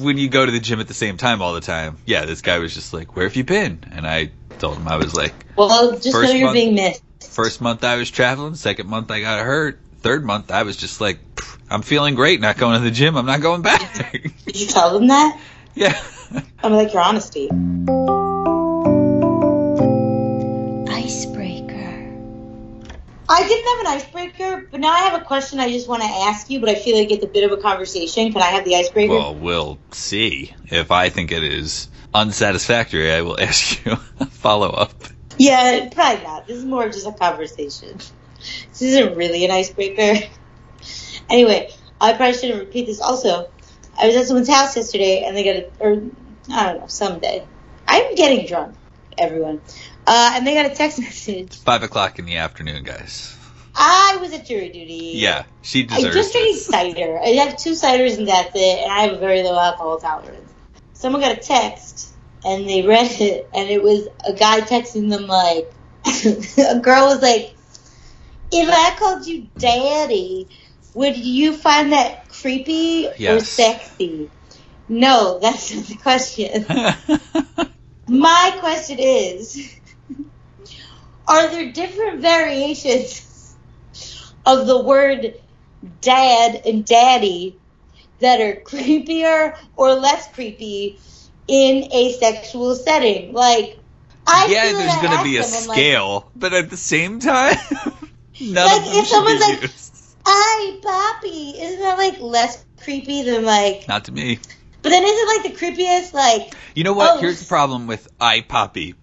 when 0.00 0.18
you 0.18 0.28
go 0.28 0.44
to 0.44 0.50
the 0.50 0.58
gym 0.58 0.80
at 0.80 0.88
the 0.88 0.94
same 0.94 1.18
time 1.18 1.40
all 1.40 1.54
the 1.54 1.60
time, 1.60 1.98
yeah, 2.04 2.24
this 2.24 2.42
guy 2.42 2.58
was 2.58 2.74
just 2.74 2.92
like, 2.92 3.14
where 3.14 3.26
have 3.26 3.36
you 3.36 3.44
been? 3.44 3.84
And 3.92 4.08
I 4.08 4.32
told 4.58 4.76
him 4.76 4.88
I 4.88 4.96
was 4.96 5.14
like, 5.14 5.34
well, 5.54 5.92
just 5.92 6.12
know 6.12 6.22
you're 6.22 6.46
month- 6.46 6.54
being 6.54 6.74
missed. 6.74 7.02
first 7.20 7.60
month 7.60 7.84
I 7.84 7.94
was 7.96 8.10
traveling, 8.10 8.56
second 8.56 8.88
month 8.88 9.12
I 9.12 9.20
got 9.20 9.44
hurt, 9.44 9.78
third 10.00 10.24
month 10.24 10.50
I 10.50 10.64
was 10.64 10.76
just 10.76 11.00
like, 11.00 11.20
I'm 11.70 11.82
feeling 11.82 12.16
great, 12.16 12.40
not 12.40 12.58
going 12.58 12.76
to 12.76 12.82
the 12.82 12.90
gym, 12.90 13.16
I'm 13.16 13.26
not 13.26 13.40
going 13.40 13.62
back. 13.62 14.12
Did 14.46 14.60
you 14.60 14.66
tell 14.66 14.98
them 14.98 15.06
that? 15.06 15.40
yeah. 15.76 16.02
I'm 16.64 16.72
like 16.72 16.92
your 16.92 17.02
honesty. 17.02 17.48
Didn't 23.56 23.76
have 23.76 23.80
an 23.80 24.00
icebreaker, 24.00 24.68
but 24.70 24.80
now 24.80 24.92
I 24.92 25.00
have 25.00 25.20
a 25.20 25.24
question 25.24 25.60
I 25.60 25.70
just 25.70 25.88
want 25.88 26.02
to 26.02 26.08
ask 26.08 26.50
you, 26.50 26.60
but 26.60 26.68
I 26.68 26.74
feel 26.74 26.98
like 26.98 27.10
it's 27.10 27.24
a 27.24 27.28
bit 27.28 27.50
of 27.50 27.56
a 27.56 27.60
conversation. 27.60 28.32
Can 28.32 28.42
I 28.42 28.46
have 28.46 28.64
the 28.64 28.76
icebreaker? 28.76 29.12
Well, 29.12 29.34
we'll 29.34 29.78
see. 29.92 30.54
If 30.66 30.90
I 30.90 31.08
think 31.08 31.32
it 31.32 31.42
is 31.42 31.88
unsatisfactory, 32.14 33.12
I 33.12 33.22
will 33.22 33.40
ask 33.40 33.84
you 33.84 33.92
a 34.20 34.26
follow 34.26 34.70
up. 34.70 34.92
Yeah, 35.38 35.88
probably 35.92 36.24
not. 36.24 36.46
This 36.46 36.58
is 36.58 36.64
more 36.64 36.86
just 36.86 37.06
a 37.06 37.12
conversation. 37.12 37.98
This 38.70 38.82
isn't 38.82 39.16
really 39.16 39.44
an 39.44 39.50
icebreaker. 39.50 40.26
Anyway, 41.28 41.70
I 42.00 42.12
probably 42.12 42.34
shouldn't 42.34 42.60
repeat 42.60 42.86
this. 42.86 43.00
Also, 43.00 43.50
I 43.98 44.06
was 44.06 44.16
at 44.16 44.26
someone's 44.26 44.48
house 44.48 44.76
yesterday, 44.76 45.24
and 45.24 45.36
they 45.36 45.44
got 45.44 45.56
a, 45.56 45.70
or 45.80 46.02
I 46.50 46.72
don't 46.72 46.80
know, 46.80 46.86
someday. 46.86 47.46
I'm 47.88 48.14
getting 48.14 48.46
drunk, 48.46 48.74
everyone. 49.18 49.60
Uh, 50.06 50.32
and 50.34 50.46
they 50.46 50.54
got 50.54 50.66
a 50.70 50.74
text 50.74 50.98
message. 51.00 51.58
Five 51.58 51.82
o'clock 51.82 52.18
in 52.18 52.24
the 52.24 52.36
afternoon, 52.36 52.84
guys. 52.84 53.35
I 53.76 54.18
was 54.20 54.32
at 54.32 54.46
jury 54.46 54.70
duty. 54.70 55.12
Yeah, 55.16 55.44
she 55.60 55.84
deserves. 55.84 56.04
I 56.06 56.12
just 56.12 56.34
it. 56.34 56.38
drank 56.38 56.56
cider. 56.56 57.20
I 57.22 57.28
had 57.28 57.58
two 57.58 57.72
ciders 57.72 58.16
and 58.16 58.26
that's 58.26 58.54
it, 58.54 58.82
and 58.82 58.90
I 58.90 59.02
have 59.02 59.12
a 59.12 59.18
very 59.18 59.42
low 59.42 59.58
alcohol 59.58 59.98
tolerance. 59.98 60.52
Someone 60.94 61.20
got 61.20 61.36
a 61.36 61.40
text, 61.40 62.14
and 62.44 62.66
they 62.66 62.82
read 62.82 63.20
it, 63.20 63.48
and 63.54 63.68
it 63.68 63.82
was 63.82 64.08
a 64.26 64.32
guy 64.32 64.60
texting 64.60 65.10
them 65.10 65.26
like, 65.26 65.70
a 66.58 66.80
girl 66.80 67.06
was 67.06 67.20
like, 67.20 67.54
"If 68.50 68.68
I 68.70 68.96
called 68.98 69.26
you 69.26 69.48
daddy, 69.58 70.48
would 70.94 71.18
you 71.18 71.52
find 71.52 71.92
that 71.92 72.30
creepy 72.30 73.08
or 73.28 73.40
sexy?" 73.40 74.30
No, 74.88 75.38
that's 75.40 75.74
not 75.74 75.84
the 75.84 75.96
question. 75.96 76.64
My 78.08 78.56
question 78.60 78.98
is 79.00 79.76
Are 81.28 81.48
there 81.48 81.72
different 81.72 82.20
variations 82.20 83.35
of 84.46 84.66
the 84.66 84.78
word 84.80 85.34
dad 86.00 86.62
and 86.64 86.84
daddy 86.84 87.58
that 88.20 88.40
are 88.40 88.54
creepier 88.64 89.56
or 89.76 89.94
less 89.94 90.32
creepy 90.32 90.98
in 91.48 91.88
a 91.92 92.12
sexual 92.12 92.74
setting? 92.74 93.32
Like, 93.32 93.78
I 94.26 94.46
yeah, 94.50 94.64
feel 94.64 94.78
there's 94.78 94.92
I 94.92 95.02
gonna 95.02 95.22
be 95.24 95.36
a 95.36 95.42
I'm 95.44 95.66
like, 95.68 95.76
scale, 95.76 96.30
but 96.34 96.52
at 96.52 96.70
the 96.70 96.76
same 96.76 97.20
time, 97.20 97.56
none 98.40 98.64
Like, 98.66 98.80
of 98.80 98.84
them 98.86 98.94
if 98.96 99.06
someone's 99.06 99.40
like- 99.40 99.62
used. 99.62 99.92
Ay, 100.28 100.80
Poppy. 100.82 101.50
Isn't 101.56 101.80
that 101.80 101.98
like 101.98 102.20
less 102.20 102.64
creepy 102.82 103.22
than 103.22 103.44
like. 103.44 103.86
Not 103.86 104.06
to 104.06 104.12
me. 104.12 104.40
But 104.82 104.90
then 104.90 105.04
isn't 105.04 105.28
like 105.28 105.52
the 105.52 105.56
creepiest, 105.66 106.12
like. 106.14 106.52
You 106.74 106.82
know 106.82 106.94
what? 106.94 107.16
Oh. 107.16 107.20
Here's 107.20 107.38
the 107.38 107.46
problem 107.46 107.86
with 107.86 108.08
I 108.20 108.40
Poppy. 108.40 108.96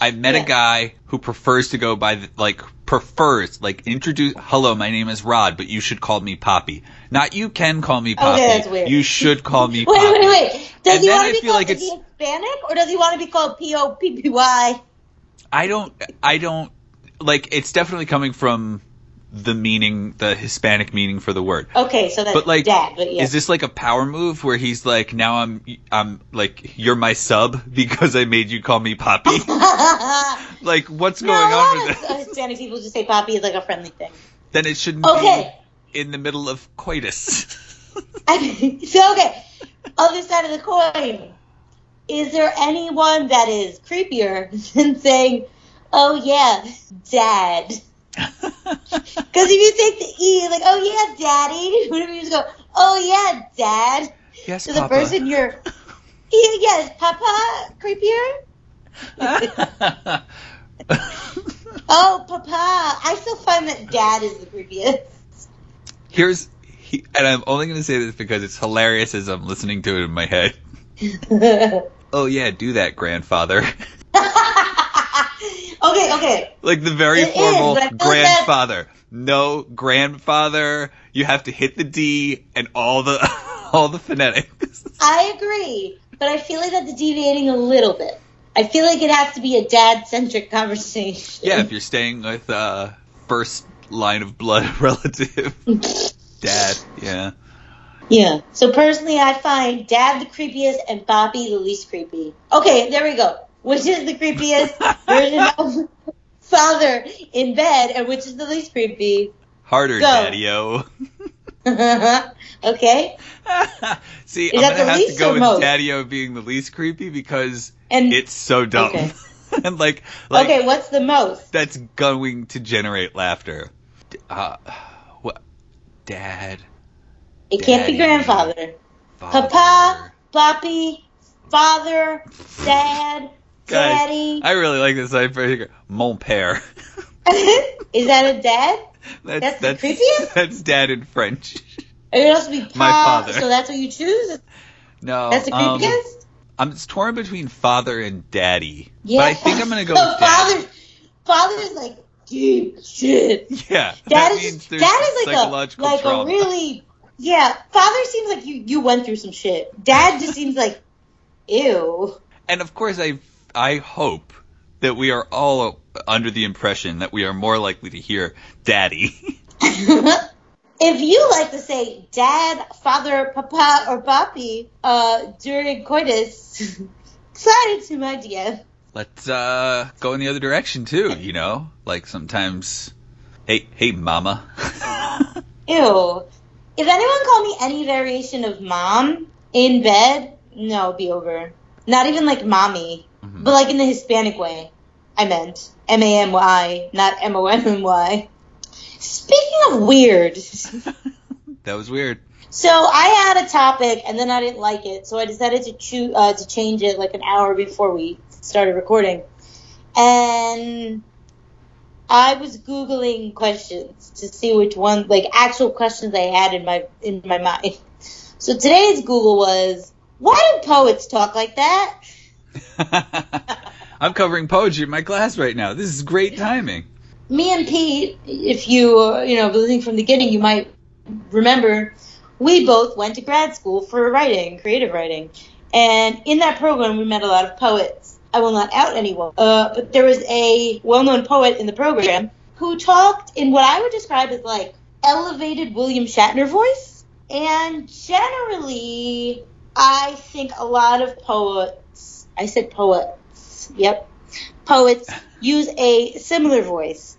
I 0.00 0.12
met 0.12 0.34
Yeah. 0.34 0.42
a 0.42 0.46
guy 0.46 0.94
who 1.06 1.18
prefers 1.18 1.68
to 1.70 1.78
go 1.78 1.94
by 1.94 2.14
the, 2.14 2.28
like 2.38 2.62
prefers 2.86 3.60
like 3.62 3.86
introduce. 3.86 4.34
Hello, 4.36 4.74
my 4.74 4.90
name 4.90 5.08
is 5.08 5.24
Rod, 5.24 5.56
but 5.56 5.66
you 5.68 5.80
should 5.80 6.00
call 6.00 6.20
me 6.20 6.36
Poppy. 6.36 6.82
Not 7.10 7.34
you 7.34 7.48
can 7.48 7.80
call 7.82 8.00
me 8.00 8.14
Poppy. 8.14 8.40
Okay, 8.42 8.58
that's 8.58 8.68
weird. 8.68 8.88
You 8.88 9.02
should 9.02 9.42
call 9.42 9.68
me 9.68 9.84
Wait, 9.88 9.96
Poppy. 9.98 10.18
wait, 10.20 10.52
wait. 10.52 10.72
Does 10.82 10.94
And 10.96 11.04
he 11.04 11.10
want 11.10 11.34
to 11.34 11.40
be 11.40 11.46
called 11.46 11.54
like 11.54 11.70
it's- 11.70 11.90
Hispanic 11.90 12.68
or 12.68 12.74
does 12.74 12.88
he 12.88 12.96
want 12.96 13.18
to 13.20 13.24
be 13.24 13.30
called 13.30 13.58
P 13.58 13.74
O 13.76 13.90
P 13.92 14.20
P 14.20 14.28
Y? 14.28 14.80
I 15.52 15.66
don't. 15.66 15.92
I 16.22 16.38
don't 16.38 16.72
like. 17.20 17.48
It's 17.52 17.72
definitely 17.72 18.06
coming 18.06 18.32
from 18.32 18.80
the 19.32 19.54
meaning, 19.54 20.12
the 20.12 20.34
Hispanic 20.34 20.92
meaning 20.92 21.18
for 21.18 21.32
the 21.32 21.42
word. 21.42 21.68
Okay, 21.74 22.10
so 22.10 22.22
that's 22.22 22.34
But 22.34 22.46
like, 22.46 22.64
dad. 22.64 22.92
But 22.96 23.12
yeah. 23.12 23.22
is 23.22 23.32
this 23.32 23.48
like 23.48 23.62
a 23.62 23.68
power 23.68 24.04
move 24.04 24.44
where 24.44 24.58
he's 24.58 24.84
like, 24.84 25.14
now 25.14 25.36
I'm, 25.36 25.64
I'm 25.90 26.20
like, 26.32 26.76
you're 26.76 26.96
my 26.96 27.14
sub 27.14 27.62
because 27.72 28.14
I 28.14 28.26
made 28.26 28.50
you 28.50 28.60
call 28.62 28.78
me 28.78 28.94
Poppy? 28.94 29.30
like, 30.60 30.86
what's 30.88 31.22
no, 31.22 31.28
going 31.28 31.52
on 31.52 31.86
with 31.86 31.98
this? 31.98 32.26
Hispanic 32.26 32.58
people 32.58 32.76
just 32.76 32.92
say 32.92 33.04
Poppy 33.06 33.36
is 33.36 33.42
like 33.42 33.54
a 33.54 33.62
friendly 33.62 33.90
thing. 33.90 34.12
Then 34.52 34.66
it 34.66 34.76
shouldn't 34.76 35.06
Okay. 35.06 35.54
be 35.92 36.00
in 36.00 36.10
the 36.10 36.18
middle 36.18 36.48
of 36.48 36.68
coitus. 36.76 37.46
so 38.28 39.12
okay, 39.12 39.44
other 39.98 40.22
side 40.22 40.44
of 40.44 40.50
the 40.50 40.58
coin. 40.62 41.32
Is 42.08 42.32
there 42.32 42.52
anyone 42.58 43.28
that 43.28 43.48
is 43.48 43.78
creepier 43.80 44.50
than 44.74 44.96
saying, 44.96 45.46
"Oh 45.92 46.14
yeah, 46.14 46.64
dad"? 47.10 47.72
Because 48.14 49.48
if 49.50 49.60
you 49.60 49.72
take 49.76 49.98
the 49.98 50.24
e, 50.24 50.48
like, 50.50 50.62
"Oh 50.64 50.78
yeah, 50.82 51.14
daddy," 51.18 51.86
what 51.90 52.02
if 52.02 52.08
you 52.14 52.20
just 52.20 52.32
go, 52.32 52.42
"Oh 52.74 52.96
yeah, 52.98 53.42
dad"? 53.56 54.12
yes, 54.46 54.64
To 54.66 54.72
the 54.72 54.80
Papa. 54.80 54.94
person 54.94 55.26
you're, 55.26 55.48
yeah, 56.32 56.56
yes, 56.60 56.90
Papa 56.98 57.74
creepier. 57.80 58.28
Oh, 61.94 62.24
Papa, 62.26 62.48
I 62.50 63.18
still 63.20 63.36
find 63.36 63.68
that 63.68 63.90
dad 63.90 64.22
is 64.22 64.38
the 64.38 64.46
creepiest. 64.46 65.48
Here's, 66.10 66.48
he, 66.62 67.04
and 67.14 67.26
I'm 67.26 67.44
only 67.46 67.66
going 67.66 67.76
to 67.78 67.84
say 67.84 67.98
this 67.98 68.14
because 68.14 68.42
it's 68.42 68.56
hilarious 68.58 69.14
as 69.14 69.28
I'm 69.28 69.46
listening 69.46 69.82
to 69.82 69.96
it 69.96 70.04
in 70.04 70.10
my 70.10 70.24
head. 70.26 70.58
Oh 72.14 72.26
yeah, 72.26 72.50
do 72.50 72.74
that, 72.74 72.94
grandfather. 72.96 73.62
Okay, 75.82 76.14
okay. 76.14 76.54
like 76.62 76.82
the 76.82 76.90
very 76.90 77.22
It 77.22 77.28
is, 77.28 77.34
formal 77.34 77.74
but 77.74 77.82
I 77.84 77.88
feel 77.88 77.98
like 77.98 78.00
grandfather. 78.00 78.88
No 79.10 79.62
grandfather. 79.62 80.90
You 81.12 81.24
have 81.24 81.44
to 81.44 81.52
hit 81.52 81.76
the 81.76 81.84
D 81.84 82.44
and 82.54 82.68
all 82.74 83.02
the 83.02 83.18
all 83.72 83.88
the 83.88 83.98
phonetics. 83.98 84.84
I 85.00 85.34
agree, 85.36 85.98
but 86.18 86.28
I 86.28 86.38
feel 86.38 86.60
like 86.60 86.70
that's 86.72 86.94
deviating 86.94 87.48
a 87.48 87.56
little 87.56 87.94
bit. 87.94 88.20
I 88.54 88.64
feel 88.64 88.84
like 88.84 89.00
it 89.00 89.10
has 89.10 89.34
to 89.34 89.40
be 89.40 89.56
a 89.56 89.66
dad-centric 89.66 90.50
conversation. 90.50 91.48
Yeah, 91.48 91.60
if 91.60 91.72
you're 91.72 91.80
staying 91.80 92.22
with 92.22 92.48
uh 92.50 92.90
first 93.28 93.66
line 93.90 94.22
of 94.22 94.36
blood 94.38 94.68
relative. 94.80 95.54
Dad, 96.40 96.78
yeah. 96.96 97.30
Yeah. 98.08 98.40
So 98.52 98.72
personally, 98.72 99.18
I 99.18 99.34
find 99.34 99.86
Dad 99.86 100.20
the 100.20 100.26
creepiest 100.26 100.78
and 100.88 101.06
Bobby 101.06 101.48
the 101.50 101.58
least 101.58 101.88
creepy. 101.88 102.34
Okay, 102.52 102.90
there 102.90 103.04
we 103.04 103.16
go. 103.16 103.36
Which 103.62 103.86
is 103.86 104.04
the 104.04 104.14
creepiest 104.14 105.06
version 105.06 105.46
of 105.58 105.88
father 106.40 107.04
in 107.32 107.54
bed, 107.54 107.92
and 107.94 108.08
which 108.08 108.20
is 108.20 108.36
the 108.36 108.46
least 108.46 108.72
creepy? 108.72 109.32
Harder, 109.62 110.00
Go. 110.00 110.06
daddy-o. 110.06 110.84
okay. 112.64 113.16
See, 114.26 114.48
Is 114.48 114.62
I'm 114.62 114.76
gonna 114.76 114.90
have 114.90 115.06
to 115.06 115.14
go 115.16 115.32
with 115.32 115.40
most? 115.40 115.60
daddy-o 115.60 116.04
being 116.04 116.34
the 116.34 116.40
least 116.40 116.74
creepy 116.74 117.08
because 117.08 117.72
And 117.90 118.12
it's 118.12 118.32
so 118.32 118.66
dumb. 118.66 118.88
Okay. 118.88 119.12
and 119.64 119.78
like 119.78 120.02
like 120.28 120.46
okay, 120.46 120.66
what's 120.66 120.88
the 120.88 121.00
most? 121.00 121.52
that's 121.52 121.76
going 121.76 122.46
to 122.46 122.60
generate 122.60 123.14
laughter. 123.14 123.70
Uh, 124.28 124.56
what? 125.22 125.40
Dad. 126.04 126.60
It 127.50 127.62
can't 127.62 127.86
be 127.86 127.96
grandfather. 127.96 128.74
Father. 129.18 129.48
Papa, 129.48 130.12
Boppy, 130.32 131.04
father, 131.50 132.24
dad, 132.64 133.30
Guys, 133.72 133.98
daddy. 133.98 134.40
I 134.42 134.52
really 134.52 134.78
like 134.78 134.94
this. 134.96 135.12
I 135.14 135.28
figure 135.28 135.70
mon 135.88 136.18
père. 136.18 136.56
is 137.92 138.06
that 138.06 138.36
a 138.36 138.40
dad? 138.42 138.78
That's 139.24 139.60
That's 139.60 139.80
the 139.80 139.88
creepiest? 139.88 140.32
That's 140.34 140.62
dad 140.62 140.90
in 140.90 141.04
French. 141.04 141.56
It 142.12 142.24
would 142.26 142.34
also 142.36 142.50
be 142.50 142.60
pa, 142.60 142.70
My 142.74 142.90
father. 142.92 143.32
so 143.32 143.48
that's 143.48 143.68
what 143.70 143.78
you 143.78 143.90
choose? 143.90 144.38
No, 145.00 145.30
That's 145.30 145.46
the 145.46 145.54
um, 145.54 145.80
creepiest? 145.80 146.26
I'm 146.58 146.72
torn 146.74 147.14
between 147.14 147.48
father 147.48 148.00
and 148.00 148.30
daddy. 148.30 148.92
yeah. 149.04 149.20
But 149.20 149.24
I 149.24 149.34
think 149.34 149.60
I'm 149.60 149.68
gonna 149.68 149.84
go 149.86 149.94
so 149.94 150.08
with 150.10 150.18
father, 150.18 150.68
father's 151.24 151.72
like 151.72 151.96
deep 152.26 152.84
shit. 152.84 153.46
Yeah, 153.70 153.94
Dad 154.06 154.32
that 154.32 154.32
is 154.32 154.42
means 154.42 154.66
dad 154.68 155.00
is 155.02 155.26
like 155.26 155.36
a 155.36 155.50
like 155.50 156.00
trauma. 156.02 156.22
a 156.22 156.26
really 156.26 156.84
yeah. 157.18 157.56
Father 157.70 158.04
seems 158.04 158.28
like 158.34 158.46
you 158.46 158.62
you 158.66 158.80
went 158.80 159.04
through 159.06 159.16
some 159.16 159.32
shit. 159.32 159.82
Dad 159.82 160.20
just 160.20 160.34
seems 160.34 160.54
like 160.54 160.80
ew. 161.48 162.14
And 162.48 162.60
of 162.60 162.74
course, 162.74 162.98
I 163.00 163.18
I 163.54 163.76
hope 163.76 164.32
that 164.80 164.96
we 164.96 165.10
are 165.10 165.26
all 165.30 165.80
under 166.08 166.30
the 166.30 166.44
impression 166.44 167.00
that 167.00 167.12
we 167.12 167.24
are 167.24 167.32
more 167.32 167.58
likely 167.58 167.90
to 167.90 167.98
hear 167.98 168.34
daddy. 168.64 169.14
if 169.60 171.00
you 171.00 171.30
like 171.30 171.50
to 171.52 171.58
say 171.58 172.06
dad, 172.12 172.66
father, 172.82 173.32
papa, 173.34 173.86
or 173.88 174.02
papi 174.02 174.68
uh, 174.82 175.32
during 175.40 175.84
coitus, 175.84 176.80
slide 177.34 177.76
into 177.78 177.98
my 177.98 178.16
DM. 178.16 178.64
Let's 178.94 179.26
uh 179.26 179.88
go 180.00 180.12
in 180.12 180.20
the 180.20 180.28
other 180.28 180.40
direction 180.40 180.84
too. 180.84 181.16
You 181.18 181.32
know, 181.32 181.70
like 181.86 182.06
sometimes, 182.06 182.92
hey 183.46 183.66
hey 183.74 183.92
mama. 183.92 184.44
Ew. 185.68 186.24
If 186.76 186.88
anyone 186.88 187.24
called 187.24 187.46
me 187.46 187.56
any 187.60 187.86
variation 187.86 188.44
of 188.44 188.60
mom 188.60 189.28
in 189.52 189.82
bed, 189.82 190.36
no, 190.54 190.88
it'd 190.88 190.98
be 190.98 191.10
over. 191.10 191.52
Not 191.86 192.06
even 192.06 192.26
like 192.26 192.44
mommy, 192.44 193.06
Mhm. 193.32 193.44
but 193.44 193.52
like 193.52 193.70
in 193.70 193.78
the 193.78 193.84
Hispanic 193.86 194.38
way. 194.38 194.70
I 195.16 195.26
meant 195.26 195.70
M 195.88 196.02
A 196.02 196.18
M 196.22 196.32
Y, 196.32 196.90
not 196.92 197.14
M 197.20 197.36
O 197.36 197.46
M 197.46 197.66
M 197.66 197.82
Y. 197.82 198.28
Speaking 198.98 199.60
of 199.72 199.82
weird, 199.82 200.36
that 201.64 201.74
was 201.74 201.90
weird. 201.90 202.20
so 202.50 202.68
I 202.70 203.34
had 203.34 203.44
a 203.44 203.48
topic 203.48 204.02
and 204.06 204.18
then 204.18 204.30
I 204.30 204.40
didn't 204.40 204.60
like 204.60 204.86
it, 204.86 205.06
so 205.06 205.18
I 205.18 205.26
decided 205.26 205.64
to 205.64 205.72
choose 205.74 206.12
uh, 206.14 206.32
to 206.32 206.46
change 206.46 206.82
it 206.82 206.98
like 206.98 207.14
an 207.14 207.22
hour 207.22 207.54
before 207.54 207.92
we 207.94 208.18
started 208.40 208.74
recording, 208.74 209.22
and 209.96 211.02
I 212.08 212.34
was 212.34 212.58
googling 212.58 213.34
questions 213.34 214.10
to 214.16 214.28
see 214.28 214.54
which 214.56 214.76
one, 214.76 215.08
like 215.08 215.26
actual 215.32 215.70
questions 215.70 216.14
I 216.14 216.20
had 216.20 216.54
in 216.54 216.64
my 216.64 216.86
in 217.02 217.22
my 217.24 217.38
mind. 217.38 217.78
So 218.38 218.54
today's 218.54 219.00
Google 219.00 219.36
was, 219.36 219.92
why 220.18 220.58
do 220.60 220.66
poets 220.66 221.06
talk 221.06 221.34
like 221.34 221.56
that? 221.56 222.00
I'm 224.00 224.14
covering 224.14 224.48
poetry 224.48 224.84
in 224.84 224.90
my 224.90 225.02
class 225.02 225.38
right 225.38 225.56
now. 225.56 225.74
This 225.74 225.88
is 225.88 226.02
great 226.02 226.36
timing. 226.36 226.84
Me 227.28 227.52
and 227.52 227.66
Pete, 227.66 228.18
if 228.26 228.68
you 228.68 228.98
uh, 228.98 229.22
you 229.22 229.36
know 229.36 229.48
listening 229.48 229.82
from 229.82 229.96
the 229.96 230.02
beginning, 230.02 230.32
you 230.32 230.38
might 230.38 230.72
remember 231.30 231.94
we 232.38 232.66
both 232.66 232.96
went 232.96 233.14
to 233.14 233.20
grad 233.20 233.54
school 233.54 233.82
for 233.82 234.10
writing, 234.10 234.58
creative 234.58 234.92
writing, 234.92 235.30
and 235.72 236.20
in 236.24 236.38
that 236.38 236.58
program 236.58 236.98
we 236.98 237.04
met 237.04 237.22
a 237.22 237.26
lot 237.26 237.44
of 237.44 237.56
poets. 237.56 238.18
I 238.34 238.40
will 238.40 238.52
not 238.52 238.72
out 238.72 238.96
anyone, 238.96 239.32
uh, 239.36 239.74
but 239.74 239.92
there 239.92 240.04
was 240.04 240.22
a 240.28 240.80
well-known 240.82 241.26
poet 241.26 241.58
in 241.58 241.66
the 241.66 241.72
program 241.72 242.30
who 242.56 242.78
talked 242.78 243.36
in 243.36 243.50
what 243.50 243.64
I 243.64 243.82
would 243.82 243.92
describe 243.92 244.30
as 244.30 244.42
like 244.42 244.74
elevated 245.04 245.74
William 245.74 246.04
Shatner 246.04 246.48
voice. 246.48 247.04
And 247.28 247.88
generally, 247.88 249.44
I 249.74 250.14
think 250.16 250.52
a 250.56 250.64
lot 250.64 251.02
of 251.02 251.18
poets, 251.18 251.81
I 252.36 252.46
said 252.46 252.70
poets, 252.70 253.72
yep, 253.76 254.08
poets 254.64 255.10
use 255.40 255.68
a 255.76 256.14
similar 256.14 256.62
voice. 256.62 257.16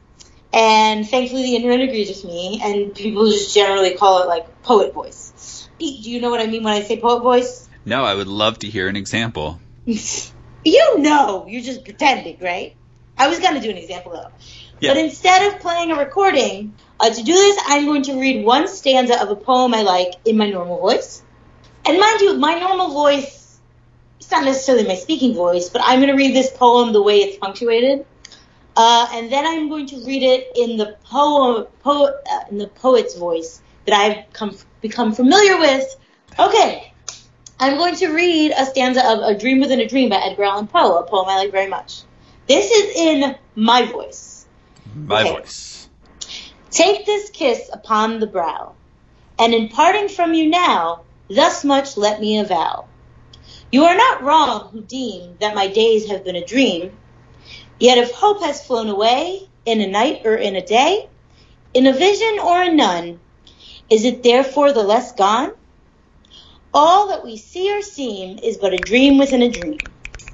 And 0.53 1.07
thankfully, 1.07 1.43
the 1.43 1.55
internet 1.55 1.81
agrees 1.81 2.09
with 2.09 2.25
me, 2.25 2.61
and 2.63 2.93
people 2.93 3.25
just 3.31 3.55
generally 3.55 3.95
call 3.95 4.21
it 4.21 4.27
like 4.27 4.61
poet 4.61 4.93
voice. 4.93 5.67
Do 5.79 5.85
you 5.85 6.21
know 6.21 6.29
what 6.29 6.39
I 6.39 6.45
mean 6.45 6.63
when 6.63 6.73
I 6.73 6.83
say 6.83 6.99
poet 6.99 7.21
voice? 7.21 7.67
No, 7.85 8.03
I 8.03 8.13
would 8.13 8.27
love 8.27 8.59
to 8.59 8.69
hear 8.69 8.87
an 8.87 8.95
example. 8.95 9.59
you 9.85 10.99
know, 10.99 11.45
you're 11.47 11.63
just 11.63 11.83
pretending, 11.83 12.37
right? 12.39 12.75
I 13.17 13.27
was 13.27 13.39
going 13.39 13.55
to 13.55 13.61
do 13.61 13.69
an 13.69 13.77
example 13.77 14.13
though. 14.13 14.31
Yeah. 14.79 14.93
But 14.93 14.97
instead 14.97 15.53
of 15.53 15.59
playing 15.59 15.91
a 15.91 15.95
recording, 15.95 16.73
uh, 16.99 17.09
to 17.09 17.23
do 17.23 17.33
this, 17.33 17.59
I'm 17.67 17.85
going 17.85 18.03
to 18.03 18.19
read 18.19 18.45
one 18.45 18.67
stanza 18.67 19.21
of 19.21 19.29
a 19.29 19.35
poem 19.35 19.73
I 19.73 19.81
like 19.81 20.13
in 20.25 20.37
my 20.37 20.49
normal 20.49 20.79
voice. 20.79 21.23
And 21.85 21.99
mind 21.99 22.21
you, 22.21 22.37
my 22.37 22.59
normal 22.59 22.91
voice, 22.91 23.42
it's 24.23 24.31
not 24.31 24.45
necessarily 24.45 24.87
my 24.87 24.95
speaking 24.95 25.33
voice, 25.35 25.67
but 25.67 25.81
I'm 25.83 25.99
going 25.99 26.09
to 26.09 26.15
read 26.15 26.33
this 26.33 26.49
poem 26.49 26.93
the 26.93 27.01
way 27.01 27.17
it's 27.17 27.37
punctuated. 27.37 28.05
Uh, 28.75 29.07
and 29.11 29.29
then 29.29 29.45
I'm 29.45 29.67
going 29.67 29.85
to 29.87 29.97
read 30.05 30.23
it 30.23 30.47
in 30.55 30.77
the 30.77 30.97
poem, 31.03 31.67
po- 31.83 32.05
uh, 32.05 32.39
in 32.49 32.57
the 32.57 32.67
poet's 32.67 33.17
voice 33.17 33.61
that 33.85 33.93
I've 33.93 34.31
come, 34.31 34.57
become 34.81 35.11
familiar 35.11 35.59
with. 35.59 35.83
Okay, 36.39 36.93
I'm 37.59 37.77
going 37.77 37.95
to 37.97 38.13
read 38.13 38.53
a 38.57 38.65
stanza 38.65 39.05
of 39.05 39.19
A 39.19 39.37
Dream 39.37 39.59
Within 39.59 39.81
a 39.81 39.87
Dream 39.87 40.09
by 40.09 40.15
Edgar 40.15 40.43
Allan 40.45 40.67
Poe, 40.67 40.99
a 40.99 41.05
poem 41.05 41.27
I 41.27 41.35
like 41.39 41.51
very 41.51 41.67
much. 41.67 42.03
This 42.47 42.71
is 42.71 42.95
in 42.95 43.35
my 43.55 43.85
voice. 43.85 44.45
My 44.95 45.21
Okay. 45.21 45.31
voice. 45.33 45.89
Take 46.71 47.05
this 47.05 47.29
kiss 47.29 47.69
upon 47.73 48.19
the 48.21 48.27
brow, 48.27 48.73
and 49.37 49.53
in 49.53 49.67
parting 49.67 50.07
from 50.07 50.33
you 50.33 50.49
now, 50.49 51.01
thus 51.29 51.65
much 51.65 51.97
let 51.97 52.21
me 52.21 52.39
avow. 52.39 52.85
You 53.73 53.85
are 53.85 53.97
not 53.97 54.21
wrong 54.21 54.69
who 54.71 54.83
deem 54.83 55.37
that 55.39 55.55
my 55.55 55.65
days 55.67 56.07
have 56.11 56.23
been 56.23 56.35
a 56.35 56.45
dream, 56.45 56.95
yet 57.79 57.97
if 57.97 58.11
hope 58.11 58.43
has 58.43 58.63
flown 58.63 58.87
away, 58.87 59.49
in 59.65 59.81
a 59.81 59.87
night 59.87 60.21
or 60.25 60.35
in 60.35 60.55
a 60.55 60.63
day, 60.63 61.09
in 61.73 61.87
a 61.87 61.93
vision 61.93 62.37
or 62.37 62.61
in 62.61 62.77
none, 62.77 63.19
is 63.89 64.05
it 64.05 64.21
therefore 64.21 64.73
the 64.73 64.83
less 64.83 65.13
gone? 65.13 65.53
All 66.71 67.07
that 67.07 67.23
we 67.23 67.35
see 67.37 67.75
or 67.75 67.81
seem 67.81 68.37
is 68.37 68.57
but 68.57 68.75
a 68.75 68.83
dream 68.83 69.17
within 69.17 69.41
a 69.41 69.51
dream. 69.51 69.81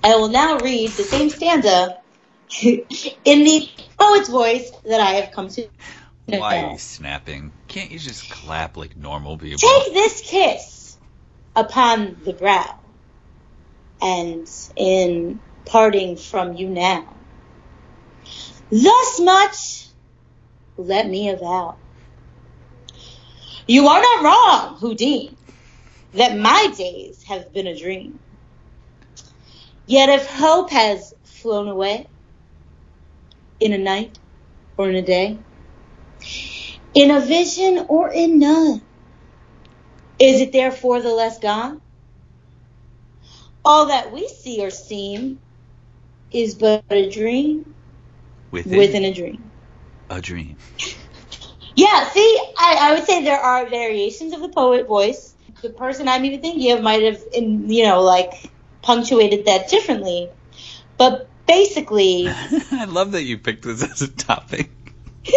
I 0.03 0.17
will 0.17 0.27
now 0.27 0.61
read 0.61 0.89
the 0.91 1.03
same 1.03 1.29
stanza 1.29 1.97
in 2.61 2.83
the 3.23 3.69
poet's 3.97 4.27
voice 4.27 4.69
that 4.83 4.99
I 4.99 5.11
have 5.11 5.31
come 5.31 5.47
to 5.47 5.69
know. 6.27 6.39
Why 6.39 6.65
are 6.65 6.71
you 6.73 6.79
snapping? 6.79 7.53
Can't 7.69 7.89
you 7.91 7.99
just 7.99 8.29
clap 8.29 8.75
like 8.75 8.97
normal 8.97 9.37
people? 9.37 9.59
Take 9.59 9.93
this 9.93 10.21
kiss 10.25 10.97
upon 11.55 12.17
the 12.25 12.33
brow, 12.33 12.78
and 14.01 14.47
in 14.75 15.39
parting 15.65 16.17
from 16.17 16.53
you 16.53 16.69
now, 16.69 17.13
thus 18.71 19.19
much 19.19 19.87
let 20.77 21.07
me 21.07 21.29
avow. 21.29 21.75
You 23.67 23.87
are 23.87 24.01
not 24.01 24.23
wrong 24.23 24.95
deem 24.95 25.35
that 26.13 26.37
my 26.37 26.73
days 26.75 27.23
have 27.23 27.53
been 27.53 27.67
a 27.67 27.77
dream. 27.77 28.19
Yet 29.85 30.09
if 30.09 30.27
hope 30.27 30.69
has 30.71 31.13
flown 31.23 31.67
away 31.67 32.07
in 33.59 33.73
a 33.73 33.77
night 33.77 34.17
or 34.77 34.89
in 34.89 34.95
a 34.95 35.01
day, 35.01 35.37
in 36.93 37.11
a 37.11 37.19
vision 37.19 37.85
or 37.89 38.09
in 38.09 38.39
none, 38.39 38.81
is 40.19 40.41
it 40.41 40.51
therefore 40.51 41.01
the 41.01 41.09
less 41.13 41.39
gone? 41.39 41.81
All 43.65 43.87
that 43.87 44.11
we 44.11 44.27
see 44.27 44.63
or 44.63 44.69
seem 44.69 45.39
is 46.31 46.55
but 46.55 46.83
a 46.89 47.09
dream 47.09 47.65
within, 48.51 48.77
within 48.77 49.05
a 49.05 49.13
dream. 49.13 49.51
a 50.09 50.21
dream. 50.21 50.57
Yeah, 51.75 52.09
see, 52.09 52.39
I, 52.57 52.77
I 52.81 52.93
would 52.93 53.05
say 53.05 53.23
there 53.23 53.39
are 53.39 53.69
variations 53.69 54.33
of 54.33 54.41
the 54.41 54.49
poet 54.49 54.85
voice. 54.87 55.33
The 55.61 55.69
person 55.69 56.09
I'm 56.09 56.25
even 56.25 56.41
thinking 56.41 56.73
of 56.73 56.81
might 56.83 57.03
have, 57.03 57.21
in, 57.33 57.69
you 57.69 57.85
know, 57.85 58.01
like 58.01 58.33
punctuated 58.81 59.45
that 59.45 59.69
differently. 59.69 60.29
But 60.97 61.29
basically, 61.47 62.27
I 62.71 62.85
love 62.89 63.13
that 63.13 63.23
you 63.23 63.37
picked 63.37 63.63
this 63.63 63.81
as 63.81 64.01
a 64.01 64.09
topic. 64.09 64.71
I, 65.27 65.33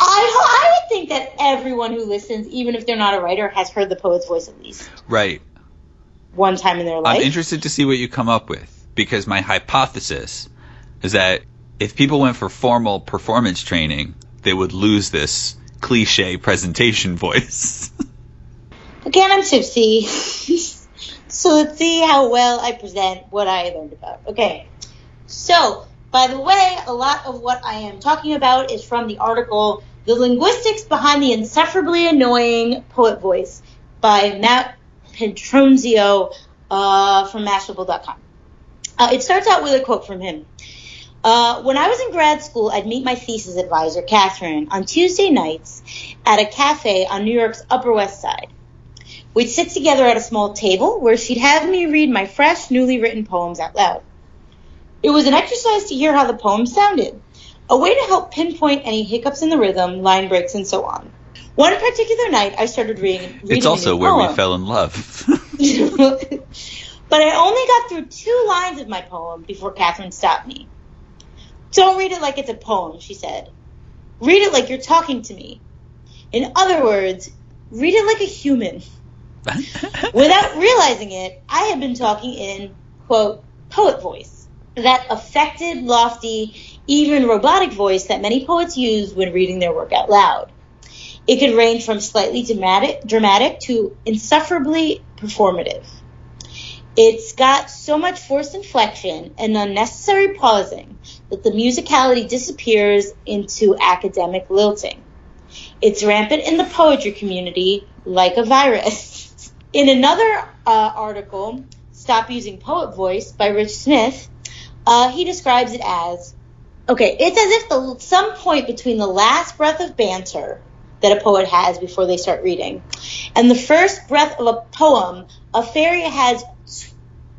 I 0.00 0.70
would 0.72 0.88
think 0.88 1.08
that 1.08 1.30
everyone 1.40 1.92
who 1.92 2.04
listens, 2.06 2.46
even 2.48 2.74
if 2.76 2.86
they're 2.86 2.96
not 2.96 3.14
a 3.14 3.20
writer, 3.20 3.48
has 3.48 3.70
heard 3.70 3.88
the 3.88 3.96
poet's 3.96 4.28
voice 4.28 4.48
at 4.48 4.58
least 4.58 4.88
Right. 5.08 5.42
One 6.34 6.56
time 6.56 6.78
in 6.78 6.86
their 6.86 7.00
life. 7.00 7.18
I'm 7.18 7.22
interested 7.22 7.62
to 7.62 7.68
see 7.68 7.84
what 7.84 7.98
you 7.98 8.08
come 8.08 8.28
up 8.28 8.48
with 8.48 8.86
because 8.94 9.26
my 9.26 9.40
hypothesis 9.40 10.48
is 11.02 11.12
that 11.12 11.42
if 11.78 11.96
people 11.96 12.20
went 12.20 12.36
for 12.36 12.48
formal 12.48 13.00
performance 13.00 13.62
training, 13.62 14.14
they 14.42 14.52
would 14.52 14.72
lose 14.72 15.10
this 15.10 15.56
cliche 15.80 16.36
presentation 16.36 17.16
voice. 17.26 17.90
Again, 19.04 19.30
I'm 19.32 19.42
tipsy. 19.42 20.02
so 21.28 21.48
let's 21.50 21.78
see 21.78 22.00
how 22.00 22.30
well 22.30 22.60
I 22.60 22.72
present 22.72 23.24
what 23.30 23.48
I 23.48 23.70
learned 23.70 23.92
about. 23.92 24.20
Okay. 24.28 24.68
So, 25.26 25.86
by 26.10 26.28
the 26.28 26.38
way, 26.38 26.76
a 26.86 26.92
lot 26.92 27.26
of 27.26 27.40
what 27.40 27.64
I 27.64 27.74
am 27.74 27.98
talking 27.98 28.34
about 28.34 28.70
is 28.70 28.84
from 28.84 29.08
the 29.08 29.18
article 29.18 29.82
The 30.04 30.14
Linguistics 30.14 30.82
Behind 30.82 31.22
the 31.22 31.32
Insufferably 31.32 32.06
Annoying 32.06 32.82
Poet 32.90 33.20
Voice 33.20 33.62
by 34.00 34.38
Matt 34.40 34.76
Petronzio 35.12 36.34
uh, 36.70 37.26
from 37.26 37.44
Mashable.com. 37.44 38.16
Uh, 38.98 39.10
it 39.12 39.22
starts 39.22 39.46
out 39.48 39.62
with 39.62 39.80
a 39.80 39.84
quote 39.84 40.06
from 40.06 40.20
him. 40.20 40.46
Uh, 41.24 41.62
when 41.62 41.78
I 41.78 41.88
was 41.88 42.00
in 42.00 42.10
grad 42.10 42.42
school, 42.42 42.70
I'd 42.70 42.86
meet 42.86 43.04
my 43.04 43.14
thesis 43.14 43.56
advisor, 43.56 44.02
Catherine, 44.02 44.68
on 44.70 44.84
Tuesday 44.84 45.30
nights 45.30 45.82
at 46.26 46.40
a 46.40 46.46
cafe 46.46 47.06
on 47.06 47.24
New 47.24 47.38
York's 47.38 47.62
Upper 47.70 47.92
West 47.92 48.20
Side. 48.20 48.48
We'd 49.34 49.48
sit 49.48 49.70
together 49.70 50.04
at 50.04 50.16
a 50.16 50.20
small 50.20 50.52
table 50.52 51.00
where 51.00 51.16
she'd 51.16 51.38
have 51.38 51.68
me 51.68 51.86
read 51.86 52.10
my 52.10 52.26
fresh, 52.26 52.70
newly 52.70 53.00
written 53.00 53.24
poems 53.24 53.60
out 53.60 53.76
loud. 53.76 54.02
It 55.02 55.10
was 55.10 55.26
an 55.26 55.34
exercise 55.34 55.84
to 55.84 55.94
hear 55.94 56.12
how 56.12 56.26
the 56.26 56.36
poems 56.36 56.74
sounded, 56.74 57.20
a 57.70 57.76
way 57.76 57.94
to 57.94 58.06
help 58.08 58.32
pinpoint 58.32 58.82
any 58.84 59.04
hiccups 59.04 59.42
in 59.42 59.48
the 59.48 59.58
rhythm, 59.58 60.02
line 60.02 60.28
breaks, 60.28 60.54
and 60.54 60.66
so 60.66 60.84
on. 60.84 61.10
One 61.54 61.74
particular 61.78 62.30
night, 62.30 62.54
I 62.58 62.66
started 62.66 62.98
reading. 62.98 63.28
reading 63.42 63.56
it's 63.58 63.66
also 63.66 63.96
where 63.96 64.16
we 64.16 64.34
fell 64.34 64.54
in 64.54 64.66
love. 64.66 64.92
but 65.26 67.22
I 67.22 67.36
only 67.36 67.66
got 67.66 67.88
through 67.88 68.06
two 68.06 68.44
lines 68.48 68.80
of 68.80 68.88
my 68.88 69.02
poem 69.02 69.42
before 69.42 69.72
Catherine 69.72 70.12
stopped 70.12 70.46
me. 70.46 70.66
Don't 71.72 71.98
read 71.98 72.12
it 72.12 72.22
like 72.22 72.38
it's 72.38 72.48
a 72.48 72.54
poem, 72.54 73.00
she 73.00 73.14
said. 73.14 73.50
Read 74.20 74.42
it 74.42 74.52
like 74.52 74.70
you're 74.70 74.78
talking 74.78 75.22
to 75.22 75.34
me. 75.34 75.60
In 76.30 76.52
other 76.56 76.82
words, 76.84 77.30
read 77.70 77.94
it 77.94 78.06
like 78.06 78.22
a 78.22 78.30
human. 78.30 78.82
Without 80.14 80.56
realizing 80.56 81.12
it, 81.12 81.42
I 81.48 81.64
had 81.64 81.80
been 81.80 81.94
talking 81.94 82.32
in, 82.32 82.74
quote, 83.06 83.44
poet 83.68 84.00
voice. 84.00 84.48
That 84.76 85.06
affected, 85.10 85.82
lofty, 85.82 86.56
even 86.86 87.26
robotic 87.26 87.72
voice 87.72 88.04
that 88.04 88.22
many 88.22 88.46
poets 88.46 88.78
use 88.78 89.12
when 89.12 89.34
reading 89.34 89.58
their 89.58 89.74
work 89.74 89.92
out 89.92 90.08
loud. 90.08 90.50
It 91.26 91.38
could 91.38 91.56
range 91.56 91.84
from 91.84 92.00
slightly 92.00 92.42
dramatic, 92.42 93.04
dramatic 93.06 93.60
to 93.60 93.96
insufferably 94.04 95.02
performative. 95.16 95.86
It's 96.96 97.32
got 97.32 97.70
so 97.70 97.96
much 97.96 98.18
forced 98.18 98.54
inflection 98.54 99.34
and 99.38 99.56
unnecessary 99.56 100.34
pausing 100.34 100.98
that 101.30 101.42
the 101.42 101.50
musicality 101.50 102.28
disappears 102.28 103.06
into 103.24 103.76
academic 103.80 104.50
lilting. 104.50 105.02
It's 105.80 106.04
rampant 106.04 106.42
in 106.42 106.58
the 106.58 106.64
poetry 106.64 107.12
community 107.12 107.86
like 108.04 108.36
a 108.36 108.44
virus. 108.44 109.52
In 109.72 109.88
another 109.88 110.44
uh, 110.66 110.92
article, 110.94 111.64
Stop 111.92 112.30
Using 112.30 112.58
Poet 112.58 112.94
Voice 112.94 113.32
by 113.32 113.48
Rich 113.48 113.74
Smith, 113.74 114.28
uh, 114.86 115.10
he 115.10 115.24
describes 115.24 115.72
it 115.72 115.80
as 115.82 116.34
okay, 116.88 117.16
it's 117.18 117.38
as 117.38 117.50
if 117.52 117.68
the, 117.70 117.96
some 118.00 118.34
point 118.34 118.66
between 118.66 118.98
the 118.98 119.06
last 119.06 119.56
breath 119.56 119.80
of 119.80 119.96
banter 119.96 120.60
that 121.02 121.16
a 121.16 121.20
poet 121.20 121.48
has 121.48 121.78
before 121.78 122.06
they 122.06 122.16
start 122.16 122.42
reading. 122.42 122.82
And 123.36 123.50
the 123.50 123.54
first 123.54 124.08
breath 124.08 124.38
of 124.38 124.46
a 124.46 124.60
poem, 124.72 125.26
a 125.52 125.62
fairy 125.62 126.02
has 126.02 126.44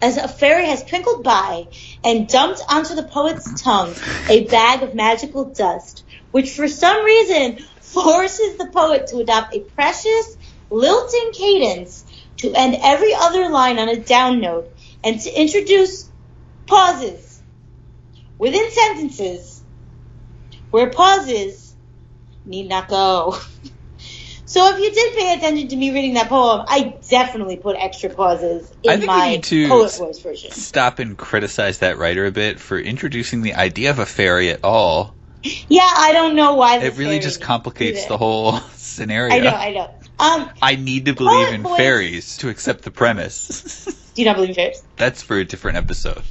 as 0.01 0.17
a 0.17 0.27
fairy 0.27 0.65
has 0.65 0.83
twinkled 0.83 1.23
by 1.23 1.65
and 2.03 2.27
dumped 2.27 2.61
onto 2.67 2.93
the 2.93 3.03
poet's 3.03 3.61
tongue 3.61 3.95
a 4.27 4.43
bag 4.47 4.83
of 4.83 4.93
magical 4.93 5.45
dust, 5.45 6.03
which 6.31 6.51
for 6.51 6.67
some 6.67 7.05
reason 7.05 7.57
forces 7.79 8.57
the 8.57 8.67
poet 8.67 9.07
to 9.07 9.19
adopt 9.19 9.55
a 9.55 9.61
precious, 9.61 10.37
lilting 10.69 11.31
cadence 11.31 12.03
to 12.35 12.51
end 12.53 12.75
every 12.81 13.13
other 13.13 13.47
line 13.47 13.79
on 13.79 13.87
a 13.87 13.95
down 13.95 14.41
note 14.41 14.69
and 15.05 15.21
to 15.21 15.41
introduce 15.41 16.09
pauses 16.67 17.41
within 18.37 18.69
sentences 18.71 19.63
where 20.69 20.89
pauses 20.89 21.62
need 22.45 22.69
not 22.69 22.87
go. 22.87 23.37
So 24.45 24.71
if 24.71 24.79
you 24.79 24.91
did 24.91 25.15
pay 25.15 25.33
attention 25.33 25.69
to 25.69 25.75
me 25.75 25.91
reading 25.91 26.13
that 26.13 26.29
poem, 26.29 26.65
I 26.67 26.95
definitely 27.09 27.55
put 27.55 27.75
extra 27.75 28.11
pauses 28.11 28.71
in 28.83 29.05
my 29.05 29.37
to 29.37 29.67
poet 29.67 29.95
voice 29.97 30.19
version. 30.19 30.51
stop 30.51 30.99
and 30.99 31.17
criticize 31.17 31.79
that 31.79 31.97
writer 31.97 32.25
a 32.25 32.31
bit 32.31 32.59
for 32.59 32.77
introducing 32.77 33.41
the 33.41 33.55
idea 33.55 33.89
of 33.89 33.97
a 33.97 34.05
fairy 34.05 34.49
at 34.49 34.63
all. 34.63 35.15
Yeah, 35.43 35.89
I 35.89 36.11
don't 36.13 36.35
know 36.35 36.53
why. 36.53 36.77
It 36.77 36.97
really 36.97 37.19
just 37.19 37.41
complicates 37.41 38.05
the 38.05 38.17
whole 38.17 38.59
scenario. 38.75 39.33
I 39.33 39.39
know, 39.39 39.55
I 39.55 39.71
know. 39.71 39.89
Um, 40.19 40.49
I 40.61 40.75
need 40.75 41.05
to 41.05 41.13
believe 41.15 41.53
in 41.53 41.63
voice- 41.63 41.77
fairies 41.77 42.37
to 42.37 42.49
accept 42.49 42.83
the 42.83 42.91
premise. 42.91 43.85
do 44.13 44.21
you 44.21 44.25
not 44.27 44.35
believe 44.35 44.49
in 44.49 44.55
fairies? 44.55 44.83
That's 44.97 45.23
for 45.23 45.37
a 45.37 45.45
different 45.45 45.77
episode. 45.77 46.21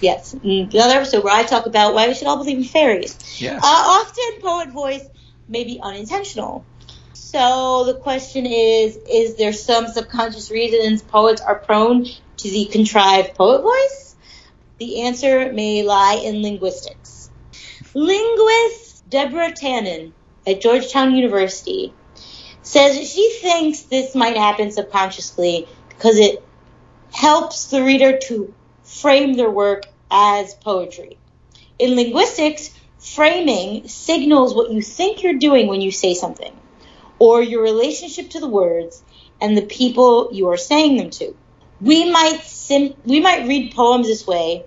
Yes. 0.00 0.32
another 0.32 0.94
episode 0.94 1.24
where 1.24 1.34
I 1.34 1.42
talk 1.42 1.66
about 1.66 1.94
why 1.94 2.08
we 2.08 2.14
should 2.14 2.26
all 2.26 2.38
believe 2.38 2.58
in 2.58 2.64
fairies. 2.64 3.40
Yeah. 3.40 3.56
Uh, 3.56 3.60
often 3.62 4.40
poet 4.40 4.70
voice 4.70 5.06
may 5.48 5.64
be 5.64 5.78
unintentional. 5.82 6.64
So 7.12 7.84
the 7.84 7.94
question 7.94 8.46
is, 8.46 8.96
is 9.08 9.36
there 9.36 9.52
some 9.52 9.86
subconscious 9.86 10.50
reasons 10.50 11.02
poets 11.02 11.40
are 11.40 11.54
prone 11.54 12.04
to 12.04 12.50
the 12.50 12.66
contrived 12.66 13.34
poet 13.34 13.62
voice? 13.62 14.16
The 14.78 15.02
answer 15.02 15.52
may 15.52 15.82
lie 15.82 16.20
in 16.24 16.42
linguistics. 16.42 17.30
Linguist 17.94 19.08
Deborah 19.10 19.52
Tannen 19.52 20.12
at 20.46 20.60
Georgetown 20.60 21.14
University 21.14 21.92
says 22.62 23.10
she 23.12 23.38
thinks 23.40 23.82
this 23.82 24.14
might 24.14 24.36
happen 24.36 24.70
subconsciously 24.70 25.68
because 25.88 26.18
it 26.18 26.42
helps 27.12 27.66
the 27.66 27.82
reader 27.82 28.18
to 28.18 28.54
frame 28.90 29.34
their 29.34 29.50
work 29.50 29.84
as 30.10 30.54
poetry. 30.54 31.16
In 31.78 31.94
linguistics, 31.94 32.70
framing 32.98 33.88
signals 33.88 34.54
what 34.54 34.70
you 34.70 34.82
think 34.82 35.22
you're 35.22 35.38
doing 35.38 35.68
when 35.68 35.80
you 35.80 35.90
say 35.92 36.14
something, 36.14 36.52
or 37.18 37.40
your 37.40 37.62
relationship 37.62 38.30
to 38.30 38.40
the 38.40 38.48
words 38.48 39.02
and 39.40 39.56
the 39.56 39.62
people 39.62 40.30
you 40.32 40.48
are 40.48 40.56
saying 40.56 40.96
them 40.96 41.10
to. 41.10 41.34
We 41.80 42.10
might 42.10 42.42
sim- 42.42 42.94
we 43.04 43.20
might 43.20 43.46
read 43.46 43.74
poems 43.74 44.06
this 44.06 44.26
way, 44.26 44.64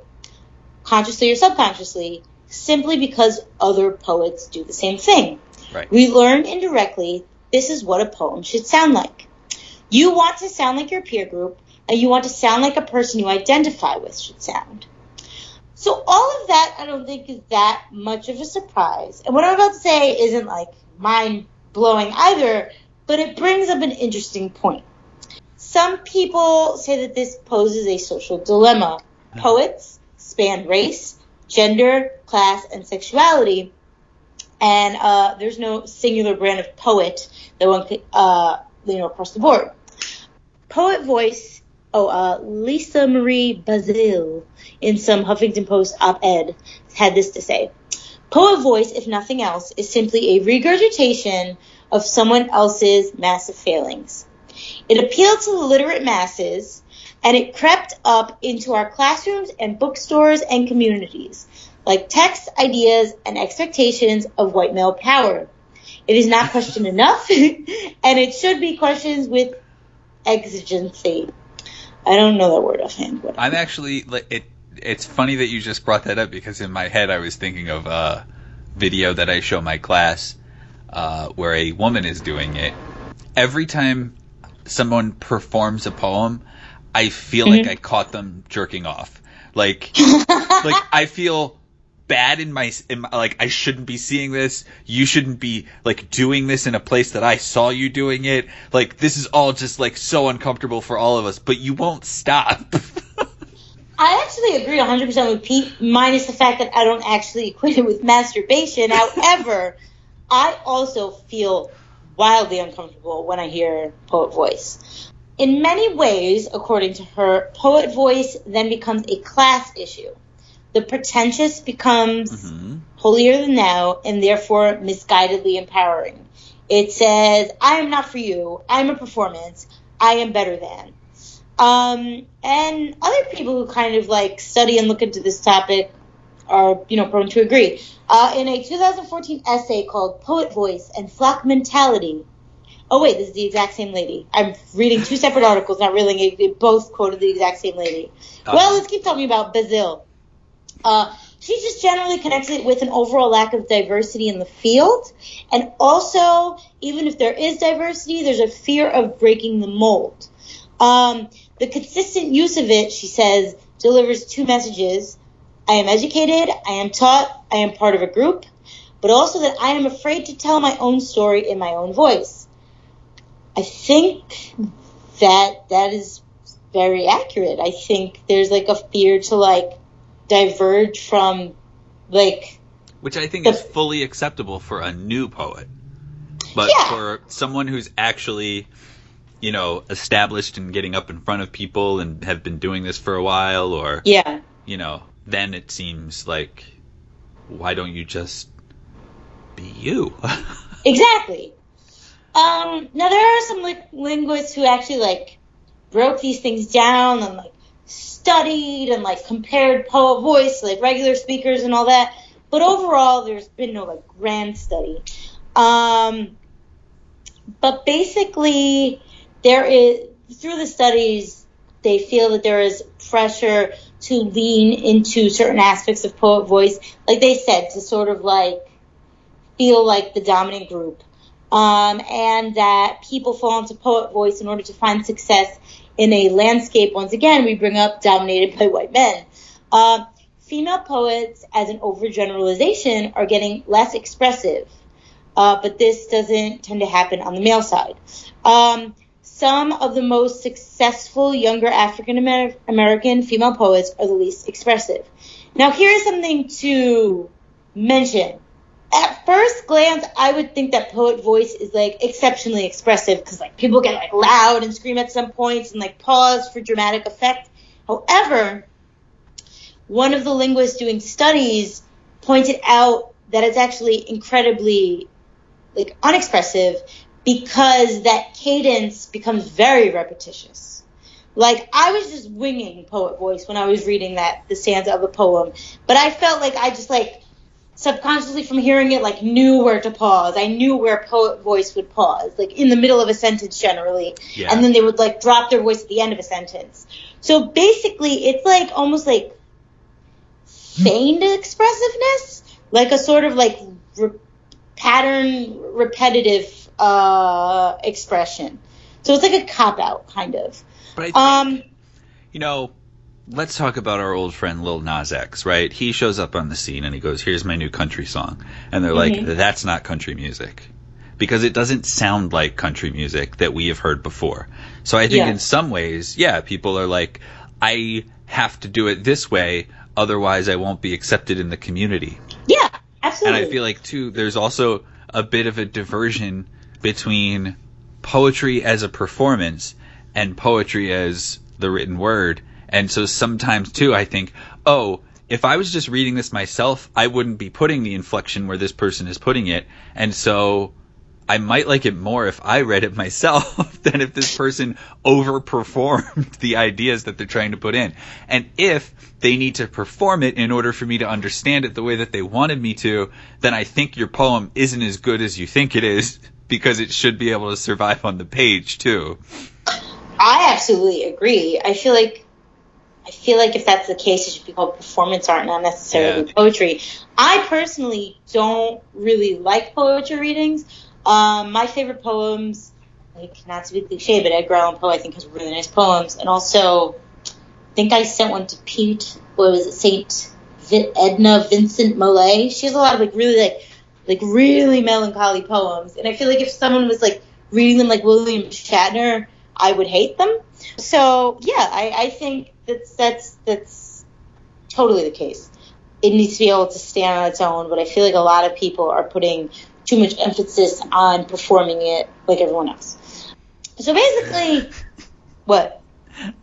consciously 0.83 1.31
or 1.31 1.35
subconsciously, 1.35 2.23
simply 2.47 2.97
because 2.97 3.41
other 3.59 3.91
poets 3.91 4.47
do 4.47 4.63
the 4.63 4.73
same 4.73 4.97
thing. 4.97 5.39
Right. 5.71 5.91
We 5.91 6.09
learn 6.09 6.45
indirectly 6.45 7.25
this 7.51 7.69
is 7.69 7.83
what 7.83 8.01
a 8.01 8.09
poem 8.09 8.41
should 8.41 8.65
sound 8.65 8.93
like. 8.93 9.27
You 9.89 10.15
want 10.15 10.37
to 10.37 10.49
sound 10.49 10.77
like 10.77 10.89
your 10.89 11.03
peer 11.03 11.27
group, 11.27 11.59
you 11.89 12.09
want 12.09 12.23
to 12.23 12.29
sound 12.29 12.61
like 12.61 12.77
a 12.77 12.81
person 12.81 13.19
you 13.19 13.27
identify 13.27 13.97
with 13.97 14.17
should 14.17 14.41
sound. 14.41 14.85
So 15.75 16.03
all 16.07 16.41
of 16.41 16.47
that 16.47 16.75
I 16.79 16.85
don't 16.85 17.05
think 17.05 17.29
is 17.29 17.41
that 17.49 17.85
much 17.91 18.29
of 18.29 18.39
a 18.39 18.45
surprise. 18.45 19.21
And 19.25 19.35
what 19.35 19.43
I'm 19.43 19.55
about 19.55 19.73
to 19.73 19.79
say 19.79 20.11
isn't 20.11 20.45
like 20.45 20.69
mind 20.97 21.47
blowing 21.73 22.11
either, 22.15 22.71
but 23.07 23.19
it 23.19 23.35
brings 23.35 23.69
up 23.69 23.81
an 23.81 23.91
interesting 23.91 24.49
point. 24.49 24.85
Some 25.57 25.99
people 25.99 26.77
say 26.77 27.07
that 27.07 27.15
this 27.15 27.37
poses 27.45 27.87
a 27.87 27.97
social 27.97 28.37
dilemma. 28.37 28.99
Poets 29.35 29.99
span 30.17 30.67
race, 30.67 31.17
gender, 31.47 32.11
class, 32.27 32.65
and 32.71 32.85
sexuality, 32.85 33.73
and 34.61 34.95
uh, 34.95 35.35
there's 35.39 35.57
no 35.57 35.85
singular 35.85 36.35
brand 36.35 36.59
of 36.59 36.75
poet 36.75 37.27
that 37.59 37.67
one 37.67 37.87
could, 37.87 38.03
uh, 38.13 38.59
you 38.85 38.99
know, 38.99 39.07
across 39.07 39.31
the 39.31 39.39
board. 39.39 39.71
Poet 40.69 41.03
voice, 41.03 41.62
oh, 41.93 42.07
uh, 42.07 42.39
Lisa 42.41 43.07
Marie 43.07 43.53
Basile, 43.53 44.45
in 44.81 44.97
some 44.97 45.23
Huffington 45.23 45.67
Post 45.67 45.95
op-ed, 46.01 46.55
had 46.95 47.15
this 47.15 47.31
to 47.31 47.41
say. 47.41 47.71
Poet 48.29 48.61
voice, 48.61 48.91
if 48.91 49.07
nothing 49.07 49.41
else, 49.41 49.71
is 49.77 49.89
simply 49.89 50.37
a 50.37 50.43
regurgitation 50.43 51.57
of 51.91 52.03
someone 52.03 52.49
else's 52.49 53.15
massive 53.17 53.55
failings. 53.55 54.25
It 54.89 55.03
appealed 55.03 55.41
to 55.41 55.51
the 55.51 55.65
literate 55.65 56.03
masses, 56.03 56.81
and 57.23 57.37
it 57.37 57.55
crept 57.55 57.93
up 58.03 58.39
into 58.41 58.73
our 58.73 58.89
classrooms 58.89 59.51
and 59.59 59.79
bookstores 59.79 60.41
and 60.41 60.67
communities, 60.67 61.47
like 61.85 62.09
texts, 62.09 62.49
ideas, 62.57 63.13
and 63.25 63.37
expectations 63.37 64.25
of 64.37 64.53
white 64.53 64.73
male 64.73 64.93
power. 64.93 65.47
It 66.07 66.15
is 66.15 66.27
not 66.27 66.51
questioned 66.51 66.87
enough, 66.87 67.29
and 67.29 67.67
it 68.19 68.33
should 68.33 68.59
be 68.59 68.77
questioned 68.77 69.29
with 69.29 69.53
exigency. 70.25 71.29
I 72.05 72.15
don't 72.15 72.37
know 72.37 72.55
that 72.55 72.61
word 72.61 72.81
offhand. 72.81 73.23
What 73.23 73.35
I'm 73.37 73.53
actually 73.53 74.03
like 74.03 74.27
it. 74.29 74.43
It's 74.75 75.05
funny 75.05 75.35
that 75.35 75.47
you 75.47 75.61
just 75.61 75.85
brought 75.85 76.05
that 76.05 76.17
up 76.17 76.31
because 76.31 76.59
in 76.59 76.71
my 76.71 76.87
head 76.87 77.09
I 77.09 77.19
was 77.19 77.35
thinking 77.35 77.69
of 77.69 77.85
a 77.85 78.25
video 78.75 79.13
that 79.13 79.29
I 79.29 79.39
show 79.39 79.61
my 79.61 79.77
class 79.77 80.35
uh, 80.89 81.29
where 81.29 81.53
a 81.53 81.71
woman 81.71 82.05
is 82.05 82.21
doing 82.21 82.55
it. 82.55 82.75
Every 83.35 83.65
time 83.65 84.15
someone 84.65 85.11
performs 85.13 85.85
a 85.85 85.91
poem, 85.91 86.41
I 86.93 87.09
feel 87.09 87.47
like 87.47 87.67
I 87.67 87.75
caught 87.75 88.11
them 88.11 88.43
jerking 88.49 88.85
off. 88.85 89.21
Like, 89.55 89.91
like 90.29 90.83
I 90.91 91.05
feel 91.05 91.59
bad 92.13 92.39
in 92.39 92.53
my, 92.53 92.71
in 92.89 92.99
my 93.01 93.09
like 93.11 93.37
I 93.39 93.47
shouldn't 93.47 93.87
be 93.87 93.97
seeing 93.97 94.31
this. 94.31 94.65
You 94.85 95.07
shouldn't 95.07 95.39
be 95.39 95.65
like 95.83 96.11
doing 96.11 96.45
this 96.45 96.67
in 96.67 96.75
a 96.75 96.79
place 96.79 97.13
that 97.13 97.23
I 97.23 97.37
saw 97.37 97.69
you 97.69 97.89
doing 97.89 98.25
it. 98.25 98.49
Like 98.71 98.97
this 98.97 99.17
is 99.17 99.25
all 99.25 99.51
just 99.51 99.79
like 99.79 99.97
so 99.97 100.29
uncomfortable 100.29 100.79
for 100.79 100.95
all 100.95 101.17
of 101.17 101.25
us, 101.25 101.39
but 101.39 101.57
you 101.57 101.73
won't 101.73 102.05
stop. 102.05 102.59
I 103.97 104.23
actually 104.23 104.61
agree 104.61 104.77
100% 104.77 105.31
with 105.31 105.43
Pete, 105.43 105.81
minus 105.81 106.27
the 106.27 106.33
fact 106.33 106.59
that 106.59 106.75
I 106.75 106.83
don't 106.83 107.03
actually 107.03 107.47
equate 107.47 107.79
it 107.79 107.85
with 107.85 108.03
masturbation. 108.03 108.91
However, 108.91 109.75
I 110.29 110.55
also 110.65 111.09
feel 111.09 111.71
wildly 112.15 112.59
uncomfortable 112.59 113.25
when 113.25 113.39
I 113.39 113.47
hear 113.47 113.91
poet 114.05 114.35
voice. 114.35 115.11
In 115.39 115.63
many 115.63 115.95
ways, 115.95 116.47
according 116.53 116.93
to 116.95 117.05
her, 117.15 117.49
poet 117.55 117.91
voice 117.91 118.37
then 118.45 118.69
becomes 118.69 119.03
a 119.07 119.17
class 119.17 119.71
issue. 119.75 120.13
The 120.73 120.81
pretentious 120.81 121.59
becomes 121.59 122.31
Mhm. 122.31 122.79
holier 122.97 123.37
than 123.37 123.55
thou 123.55 123.99
and 124.03 124.21
therefore 124.23 124.77
misguidedly 124.81 125.55
empowering. 125.55 126.25
It 126.69 126.91
says, 126.91 127.51
I 127.61 127.75
am 127.75 127.89
not 127.89 128.05
for 128.09 128.17
you. 128.17 128.61
I 128.67 128.81
am 128.81 128.89
a 128.89 128.95
performance. 128.95 129.67
I 129.99 130.13
am 130.15 130.31
better 130.31 130.57
than. 130.57 130.93
Um, 131.59 132.25
and 132.43 132.95
other 133.01 133.25
people 133.31 133.53
who 133.53 133.71
kind 133.71 133.95
of 133.95 134.07
like 134.07 134.39
study 134.39 134.79
and 134.79 134.87
look 134.87 135.01
into 135.01 135.19
this 135.21 135.39
topic 135.41 135.93
are, 136.47 136.81
you 136.89 136.97
know, 136.97 137.05
prone 137.05 137.29
to 137.29 137.41
agree. 137.41 137.79
Uh, 138.09 138.33
in 138.35 138.47
a 138.47 138.63
2014 138.63 139.43
essay 139.47 139.85
called 139.85 140.21
Poet 140.21 140.51
Voice 140.53 140.89
and 140.97 141.11
Flock 141.11 141.45
Mentality. 141.45 142.25
Oh 142.89 143.01
wait, 143.01 143.17
this 143.17 143.29
is 143.29 143.33
the 143.33 143.45
exact 143.45 143.73
same 143.73 143.93
lady. 143.93 144.27
I'm 144.33 144.55
reading 144.73 145.03
two 145.03 145.17
separate 145.17 145.43
articles, 145.43 145.79
not 145.79 145.93
really. 145.93 146.35
They 146.37 146.47
both 146.49 146.91
quoted 146.93 147.19
the 147.19 147.29
exact 147.29 147.59
same 147.59 147.75
lady. 147.77 148.11
Well, 148.45 148.57
Uh-huh. 148.57 148.73
let's 148.75 148.87
keep 148.87 149.03
talking 149.03 149.25
about 149.25 149.53
Basile. 149.53 150.05
Uh, 150.83 151.15
she 151.39 151.59
just 151.61 151.81
generally 151.81 152.19
connects 152.19 152.49
it 152.49 152.63
with 152.63 152.81
an 152.81 152.89
overall 152.89 153.29
lack 153.29 153.53
of 153.53 153.67
diversity 153.67 154.29
in 154.29 154.39
the 154.39 154.45
field. 154.45 155.11
And 155.51 155.71
also, 155.79 156.57
even 156.81 157.07
if 157.07 157.17
there 157.17 157.33
is 157.33 157.57
diversity, 157.57 158.23
there's 158.23 158.39
a 158.39 158.47
fear 158.47 158.89
of 158.89 159.19
breaking 159.19 159.59
the 159.59 159.67
mold. 159.67 160.29
Um, 160.79 161.29
the 161.59 161.67
consistent 161.67 162.27
use 162.27 162.57
of 162.57 162.69
it, 162.69 162.91
she 162.91 163.07
says, 163.07 163.55
delivers 163.79 164.25
two 164.25 164.45
messages. 164.45 165.17
I 165.67 165.73
am 165.73 165.87
educated, 165.87 166.53
I 166.65 166.73
am 166.73 166.89
taught, 166.89 167.45
I 167.51 167.57
am 167.57 167.73
part 167.73 167.95
of 167.95 168.01
a 168.01 168.07
group, 168.07 168.45
but 169.01 169.11
also 169.11 169.41
that 169.41 169.57
I 169.61 169.71
am 169.71 169.85
afraid 169.85 170.25
to 170.27 170.37
tell 170.37 170.59
my 170.59 170.77
own 170.77 170.99
story 170.99 171.49
in 171.49 171.59
my 171.59 171.71
own 171.71 171.93
voice. 171.93 172.47
I 173.55 173.61
think 173.61 174.23
that 175.19 175.69
that 175.69 175.93
is 175.93 176.21
very 176.73 177.07
accurate. 177.07 177.59
I 177.59 177.71
think 177.71 178.19
there's 178.27 178.49
like 178.49 178.67
a 178.67 178.75
fear 178.75 179.19
to 179.19 179.35
like 179.35 179.71
diverge 180.27 181.07
from 181.07 181.53
like 182.09 182.59
Which 183.01 183.17
I 183.17 183.27
think 183.27 183.43
The- 183.45 183.51
is 183.51 183.61
fully 183.61 184.03
acceptable 184.03 184.59
for 184.59 184.81
a 184.81 184.91
new 184.93 185.27
poet. 185.29 185.67
But 186.55 186.69
Yeah. 186.69 186.89
for 186.89 187.21
someone 187.27 187.67
who's 187.67 187.89
actually, 187.97 188.67
you 189.41 189.51
know, 189.51 189.83
established 189.89 190.57
and 190.57 190.71
getting 190.71 190.95
up 190.95 191.09
in 191.09 191.21
front 191.21 191.41
of 191.41 191.51
people 191.51 191.99
and 191.99 192.23
have 192.23 192.43
been 192.43 192.59
doing 192.59 192.83
this 192.83 192.97
for 192.97 193.15
a 193.15 193.23
while, 193.23 193.73
or, 193.73 194.01
yeah. 194.05 194.39
you 194.65 194.77
know, 194.77 195.01
then 195.25 195.53
it 195.53 195.71
seems 195.71 196.27
like, 196.27 196.63
why 197.47 197.73
don't 197.73 197.91
you 197.93 198.05
just 198.05 198.47
be 199.55 199.63
you? 199.63 200.13
Exactly. 200.85 201.53
Um, 202.35 202.89
now 202.93 203.07
there 203.07 203.37
are 203.37 203.41
some 203.47 203.63
li- 203.63 203.77
linguists 203.93 204.53
who 204.53 204.65
actually 204.65 204.97
like 204.99 205.37
broke 205.91 206.19
these 206.19 206.41
things 206.41 206.67
down 206.67 207.23
and 207.23 207.37
like 207.37 207.52
studied 207.85 208.89
and 208.89 209.03
like 209.03 209.25
compared 209.27 209.87
poet 209.87 210.21
voice 210.21 210.63
like 210.63 210.81
regular 210.81 211.15
speakers 211.15 211.63
and 211.63 211.73
all 211.73 211.85
that. 211.85 212.13
But 212.49 212.61
overall, 212.61 213.25
there's 213.25 213.47
been 213.47 213.73
no 213.73 213.85
like 213.85 214.07
grand 214.07 214.57
study. 214.57 215.01
Um, 215.55 216.37
but 217.61 217.85
basically, 217.85 219.01
there 219.43 219.65
is 219.65 220.07
through 220.33 220.57
the 220.57 220.67
studies, 220.67 221.45
they 221.83 221.99
feel 221.99 222.29
that 222.31 222.43
there 222.43 222.61
is 222.61 222.83
pressure 223.09 223.73
to 224.01 224.15
lean 224.15 224.73
into 224.73 225.29
certain 225.29 225.59
aspects 225.59 226.05
of 226.05 226.17
poet 226.17 226.45
voice, 226.45 226.79
like 227.07 227.19
they 227.19 227.37
said, 227.37 227.69
to 227.71 227.81
sort 227.81 228.09
of 228.09 228.21
like 228.21 228.59
feel 229.57 229.85
like 229.85 230.13
the 230.13 230.21
dominant 230.21 230.69
group. 230.69 231.03
Um, 231.51 232.01
and 232.09 232.55
that 232.55 233.03
people 233.07 233.33
fall 233.33 233.59
into 233.59 233.75
poet 233.75 234.11
voice 234.11 234.41
in 234.41 234.47
order 234.47 234.63
to 234.63 234.73
find 234.73 235.05
success 235.05 235.55
in 235.97 236.13
a 236.13 236.29
landscape. 236.29 236.93
Once 236.93 237.13
again, 237.13 237.45
we 237.45 237.55
bring 237.55 237.77
up 237.77 238.01
dominated 238.01 238.57
by 238.57 238.67
white 238.67 238.91
men. 238.91 239.25
Uh, 239.71 240.05
female 240.39 240.79
poets, 240.79 241.45
as 241.53 241.69
an 241.69 241.79
overgeneralization, 241.79 243.13
are 243.15 243.25
getting 243.25 243.63
less 243.67 243.93
expressive, 243.93 244.67
uh, 245.35 245.59
but 245.61 245.79
this 245.79 246.07
doesn't 246.07 246.63
tend 246.63 246.81
to 246.81 246.85
happen 246.85 247.21
on 247.21 247.35
the 247.35 247.41
male 247.41 247.61
side. 247.61 247.95
Um, 248.45 248.95
some 249.21 249.71
of 249.71 249.95
the 249.95 250.03
most 250.03 250.43
successful 250.43 251.33
younger 251.33 251.67
African 251.67 252.17
American 252.67 253.23
female 253.23 253.55
poets 253.55 253.91
are 253.97 254.05
the 254.05 254.13
least 254.13 254.47
expressive. 254.47 255.07
Now, 255.55 255.71
here's 255.71 256.03
something 256.03 256.47
to 256.49 257.29
mention 257.75 258.39
at 258.93 259.25
first 259.25 259.67
glance, 259.67 260.05
I 260.17 260.33
would 260.33 260.53
think 260.53 260.71
that 260.71 260.91
poet 260.91 261.23
voice 261.23 261.53
is 261.53 261.73
like 261.73 261.97
exceptionally 262.03 262.65
expressive 262.65 263.19
because 263.19 263.39
like 263.39 263.57
people 263.57 263.81
get 263.81 263.95
like 263.95 264.13
loud 264.13 264.63
and 264.63 264.73
scream 264.73 264.97
at 264.97 265.11
some 265.11 265.31
points 265.31 265.71
and 265.71 265.81
like 265.81 265.99
pause 265.99 266.49
for 266.49 266.61
dramatic 266.61 267.05
effect. 267.05 267.49
However, 267.87 268.65
one 269.87 270.13
of 270.13 270.23
the 270.23 270.33
linguists 270.33 270.77
doing 270.77 270.99
studies 270.99 271.81
pointed 272.21 272.59
out 272.65 273.13
that 273.31 273.43
it's 273.43 273.57
actually 273.57 274.09
incredibly 274.09 275.07
like 275.75 275.97
unexpressive 276.03 276.75
because 277.25 278.03
that 278.03 278.35
cadence 278.35 279.07
becomes 279.07 279.47
very 279.47 279.89
repetitious. 279.89 280.83
Like 281.35 281.67
I 281.73 281.93
was 281.93 282.11
just 282.11 282.29
winging 282.29 282.85
poet 282.85 283.17
voice 283.17 283.47
when 283.47 283.57
I 283.57 283.65
was 283.65 283.87
reading 283.87 284.15
that 284.15 284.43
the 284.49 284.55
stanza 284.55 284.93
of 284.93 285.01
a 285.03 285.07
poem, 285.07 285.53
but 285.87 285.97
I 285.97 286.11
felt 286.11 286.41
like 286.41 286.55
I 286.55 286.69
just 286.69 286.91
like 286.91 287.22
subconsciously 287.75 288.43
from 288.43 288.57
hearing 288.57 288.91
it 288.91 289.01
like 289.01 289.21
knew 289.21 289.63
where 289.63 289.81
to 289.81 289.91
pause. 289.91 290.35
I 290.37 290.47
knew 290.47 290.77
where 290.77 291.05
poet 291.07 291.41
voice 291.41 291.75
would 291.75 291.89
pause, 291.89 292.31
like 292.37 292.53
in 292.53 292.69
the 292.69 292.75
middle 292.75 293.01
of 293.01 293.09
a 293.09 293.13
sentence 293.13 293.59
generally, 293.59 294.15
yeah. 294.33 294.51
and 294.51 294.63
then 294.63 294.73
they 294.73 294.81
would 294.81 294.99
like 294.99 295.21
drop 295.21 295.49
their 295.49 295.61
voice 295.61 295.83
at 295.83 295.89
the 295.89 296.01
end 296.01 296.13
of 296.13 296.19
a 296.19 296.23
sentence. 296.23 296.87
So 297.21 297.45
basically, 297.45 298.27
it's 298.27 298.45
like 298.45 298.71
almost 298.73 299.07
like 299.07 299.37
feigned 300.45 301.23
expressiveness, 301.23 302.43
like 302.71 302.91
a 302.91 302.97
sort 302.97 303.23
of 303.23 303.35
like 303.35 303.59
re- 303.97 304.11
pattern 304.75 305.59
repetitive 305.73 306.69
uh, 306.79 307.77
expression. 307.83 308.59
So 309.03 309.13
it's 309.13 309.23
like 309.23 309.43
a 309.43 309.45
cop 309.45 309.79
out 309.79 310.07
kind 310.07 310.35
of. 310.35 310.61
But 310.95 311.01
I 311.01 311.05
think, 311.05 311.17
um, 311.17 311.63
you 312.31 312.39
know, 312.39 312.71
let's 313.27 313.57
talk 313.57 313.77
about 313.77 313.99
our 313.99 314.13
old 314.13 314.33
friend 314.33 314.63
Lil 314.63 314.81
Nas 314.81 315.13
X, 315.13 315.45
right? 315.45 315.71
He 315.71 315.91
shows 315.91 316.19
up 316.19 316.35
on 316.35 316.49
the 316.49 316.55
scene 316.55 316.83
and 316.83 316.93
he 316.93 316.99
goes, 316.99 317.21
"Here's 317.21 317.45
my 317.45 317.55
new 317.55 317.69
country 317.69 318.05
song," 318.05 318.43
and 318.71 318.83
they're 318.83 318.93
mm-hmm. 318.93 319.25
like, 319.25 319.37
"That's 319.37 319.65
not 319.65 319.83
country 319.83 320.15
music." 320.15 320.63
Because 321.17 321.43
it 321.43 321.53
doesn't 321.53 321.85
sound 321.85 322.33
like 322.33 322.55
country 322.55 322.91
music 322.91 323.37
that 323.37 323.53
we 323.53 323.67
have 323.67 323.79
heard 323.79 324.03
before. 324.03 324.47
So 324.83 324.97
I 324.97 325.07
think 325.07 325.25
yeah. 325.25 325.29
in 325.29 325.39
some 325.39 325.69
ways, 325.69 326.17
yeah, 326.17 326.41
people 326.41 326.77
are 326.79 326.87
like, 326.87 327.21
I 327.61 328.05
have 328.25 328.59
to 328.61 328.67
do 328.67 328.87
it 328.87 329.03
this 329.03 329.29
way, 329.29 329.67
otherwise 329.95 330.49
I 330.49 330.55
won't 330.55 330.81
be 330.81 330.93
accepted 330.93 331.39
in 331.39 331.49
the 331.49 331.55
community. 331.55 332.17
Yeah, 332.47 332.67
absolutely. 333.01 333.39
And 333.39 333.47
I 333.47 333.49
feel 333.49 333.63
like 333.63 333.83
too, 333.83 334.09
there's 334.09 334.35
also 334.35 334.85
a 335.13 335.23
bit 335.23 335.45
of 335.45 335.59
a 335.59 335.65
diversion 335.65 336.47
between 336.81 337.55
poetry 338.01 338.63
as 338.63 338.83
a 338.83 338.89
performance 338.89 339.75
and 340.15 340.35
poetry 340.35 340.91
as 340.91 341.39
the 341.59 341.69
written 341.69 341.99
word 341.99 342.41
and 342.73 342.89
so 342.89 343.05
sometimes 343.05 343.71
too, 343.71 343.93
I 343.93 344.03
think, 344.03 344.33
oh, 344.65 345.01
if 345.29 345.45
I 345.45 345.57
was 345.57 345.71
just 345.71 345.87
reading 345.87 346.15
this 346.15 346.33
myself, 346.33 346.89
I 346.95 347.05
wouldn't 347.05 347.37
be 347.37 347.51
putting 347.51 347.83
the 347.83 347.93
inflection 347.93 348.47
where 348.47 348.57
this 348.57 348.71
person 348.71 349.07
is 349.07 349.19
putting 349.19 349.45
it. 349.45 349.67
And 349.93 350.11
so 350.13 350.73
I 351.29 351.37
might 351.37 351.67
like 351.67 351.85
it 351.85 351.95
more 351.95 352.25
if 352.25 352.41
I 352.43 352.61
read 352.61 352.83
it 352.83 352.97
myself 353.05 353.83
than 353.83 354.01
if 354.01 354.15
this 354.15 354.35
person 354.35 354.77
overperformed 355.05 356.37
the 356.39 356.55
ideas 356.55 357.03
that 357.03 357.15
they're 357.15 357.27
trying 357.27 357.51
to 357.51 357.57
put 357.57 357.75
in. 357.75 357.93
And 358.27 358.49
if 358.57 359.19
they 359.19 359.37
need 359.37 359.55
to 359.55 359.67
perform 359.67 360.23
it 360.23 360.39
in 360.39 360.51
order 360.51 360.73
for 360.73 360.87
me 360.87 360.97
to 360.97 361.07
understand 361.07 361.65
it 361.65 361.75
the 361.75 361.83
way 361.83 361.97
that 361.97 362.11
they 362.11 362.23
wanted 362.23 362.59
me 362.59 362.73
to, 362.75 363.11
then 363.39 363.53
I 363.53 363.65
think 363.65 363.97
your 363.97 364.07
poem 364.07 364.49
isn't 364.55 364.81
as 364.81 364.97
good 364.97 365.21
as 365.21 365.39
you 365.39 365.45
think 365.45 365.75
it 365.75 365.83
is 365.83 366.17
because 366.47 366.79
it 366.79 366.91
should 366.91 367.19
be 367.19 367.33
able 367.33 367.51
to 367.51 367.57
survive 367.57 368.03
on 368.03 368.17
the 368.17 368.25
page 368.25 368.79
too. 368.79 369.19
I 370.19 370.53
absolutely 370.53 371.03
agree. 371.03 371.61
I 371.63 371.73
feel 371.73 371.93
like 371.93 372.22
I 373.05 373.11
feel 373.11 373.37
like 373.37 373.55
if 373.55 373.65
that's 373.65 373.87
the 373.87 373.95
case, 373.95 374.27
it 374.27 374.31
should 374.31 374.45
be 374.45 374.53
called 374.53 374.77
performance 374.77 375.27
art, 375.27 375.45
not 375.45 375.61
necessarily 375.61 376.27
yeah. 376.27 376.33
poetry. 376.33 376.81
I 377.17 377.45
personally 377.49 378.17
don't 378.31 378.81
really 378.93 379.37
like 379.37 379.75
poetry 379.75 380.19
readings. 380.19 380.65
Um, 381.05 381.51
my 381.51 381.67
favorite 381.67 382.01
poems, 382.01 382.71
like 383.15 383.45
not 383.45 383.65
to 383.65 383.73
be 383.73 383.81
cliche, 383.81 384.23
but 384.23 384.31
Edgar 384.31 384.55
Allan 384.55 384.79
Poe 384.79 384.89
I 384.89 384.97
think 384.97 385.15
has 385.15 385.27
really 385.27 385.51
nice 385.51 385.67
poems, 385.67 386.15
and 386.15 386.29
also 386.29 386.95
I 387.25 387.75
think 387.75 387.91
I 387.91 388.03
sent 388.03 388.31
one 388.31 388.47
to 388.47 388.57
Pete. 388.63 389.19
What 389.35 389.51
was 389.51 389.67
it, 389.67 389.73
Saint 389.73 390.31
Edna 390.97 391.45
Vincent 391.49 391.97
Millay? 391.97 392.49
She 392.49 392.67
has 392.67 392.75
a 392.75 392.77
lot 392.77 392.93
of 392.93 393.01
like 393.01 393.13
really 393.13 393.39
like 393.39 393.67
like 394.07 394.21
really 394.21 394.81
melancholy 394.81 395.41
poems, 395.41 395.97
and 395.97 396.07
I 396.07 396.15
feel 396.15 396.29
like 396.29 396.39
if 396.39 396.49
someone 396.49 396.87
was 396.87 397.01
like 397.01 397.21
reading 397.51 397.77
them 397.77 397.89
like 397.89 398.03
William 398.03 398.43
Shatner, 398.43 399.27
I 399.57 399.73
would 399.73 399.87
hate 399.87 400.17
them. 400.17 400.39
So 400.77 401.37
yeah, 401.41 401.67
I, 401.69 401.93
I 401.95 402.09
think 402.09 402.52
that's 402.67 402.95
that's 402.95 403.37
that's 403.45 404.05
totally 404.69 405.03
the 405.05 405.11
case. 405.11 405.49
It 406.01 406.09
needs 406.09 406.33
to 406.33 406.39
be 406.39 406.49
able 406.49 406.67
to 406.67 406.79
stand 406.79 407.19
on 407.19 407.29
its 407.29 407.41
own, 407.41 407.69
but 407.69 407.79
I 407.79 407.85
feel 407.85 408.03
like 408.03 408.15
a 408.15 408.19
lot 408.19 408.45
of 408.45 408.57
people 408.57 408.89
are 408.89 409.03
putting 409.03 409.49
too 409.85 409.99
much 409.99 410.15
emphasis 410.19 410.81
on 410.91 411.25
performing 411.25 411.79
it 411.81 412.09
like 412.27 412.41
everyone 412.41 412.69
else. 412.69 413.33
So 413.77 413.93
basically, 413.93 414.69
what? 415.45 415.81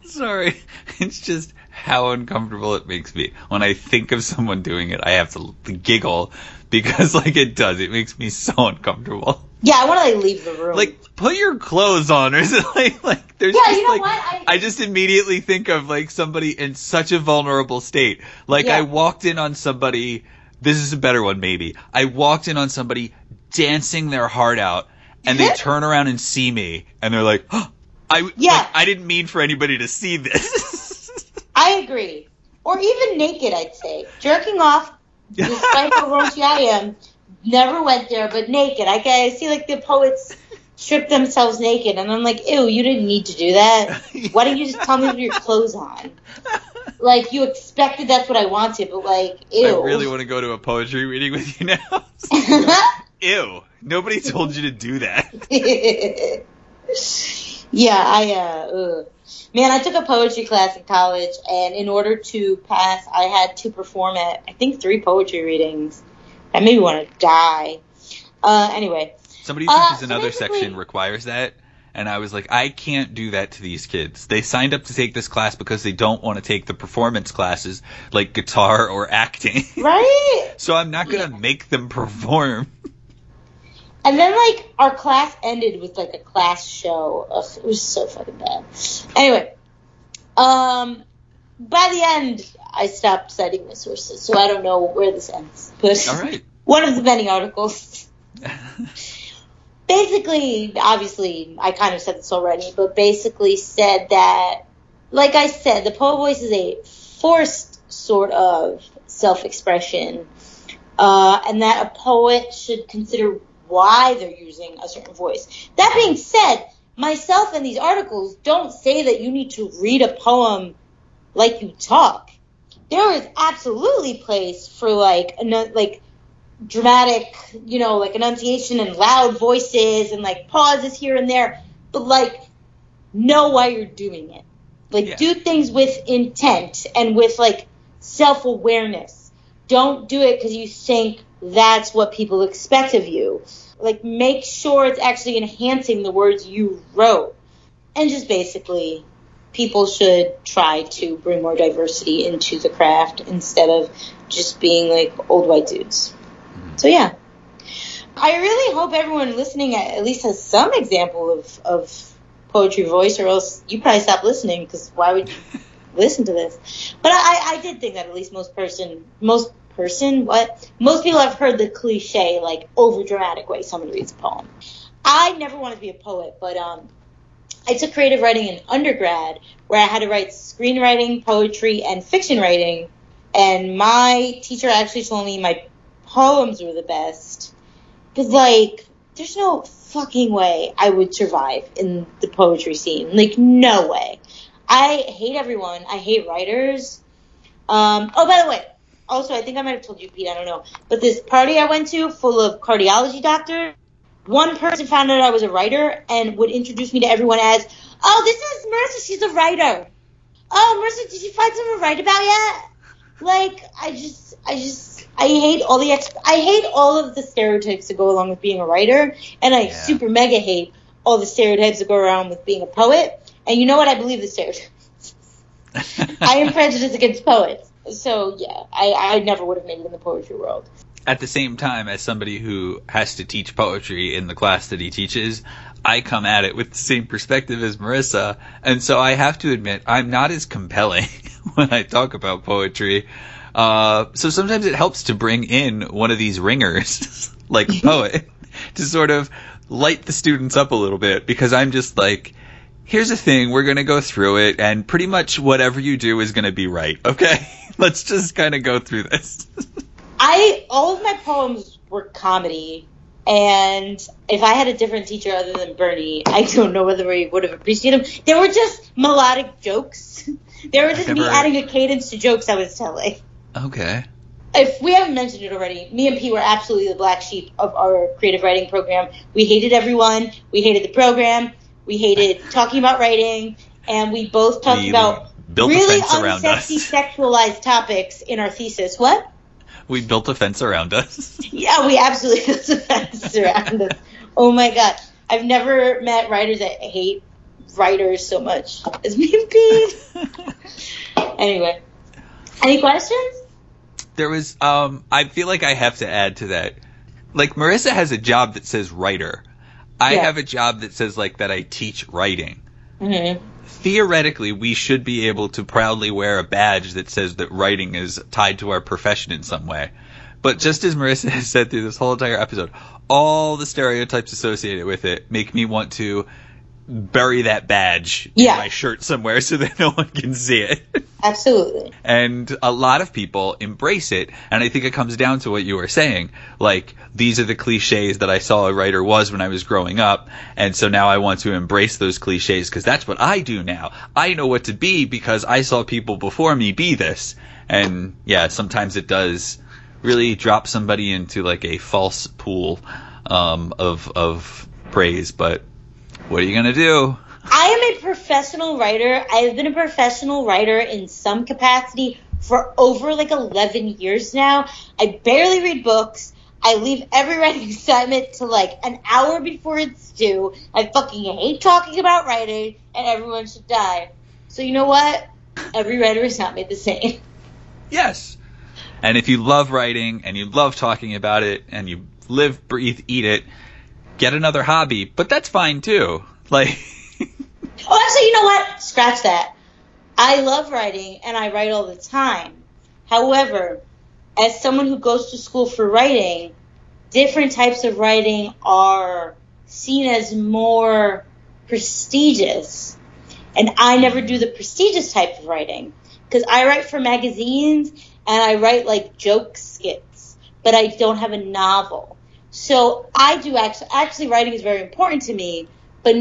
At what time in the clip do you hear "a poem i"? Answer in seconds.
174.12-175.32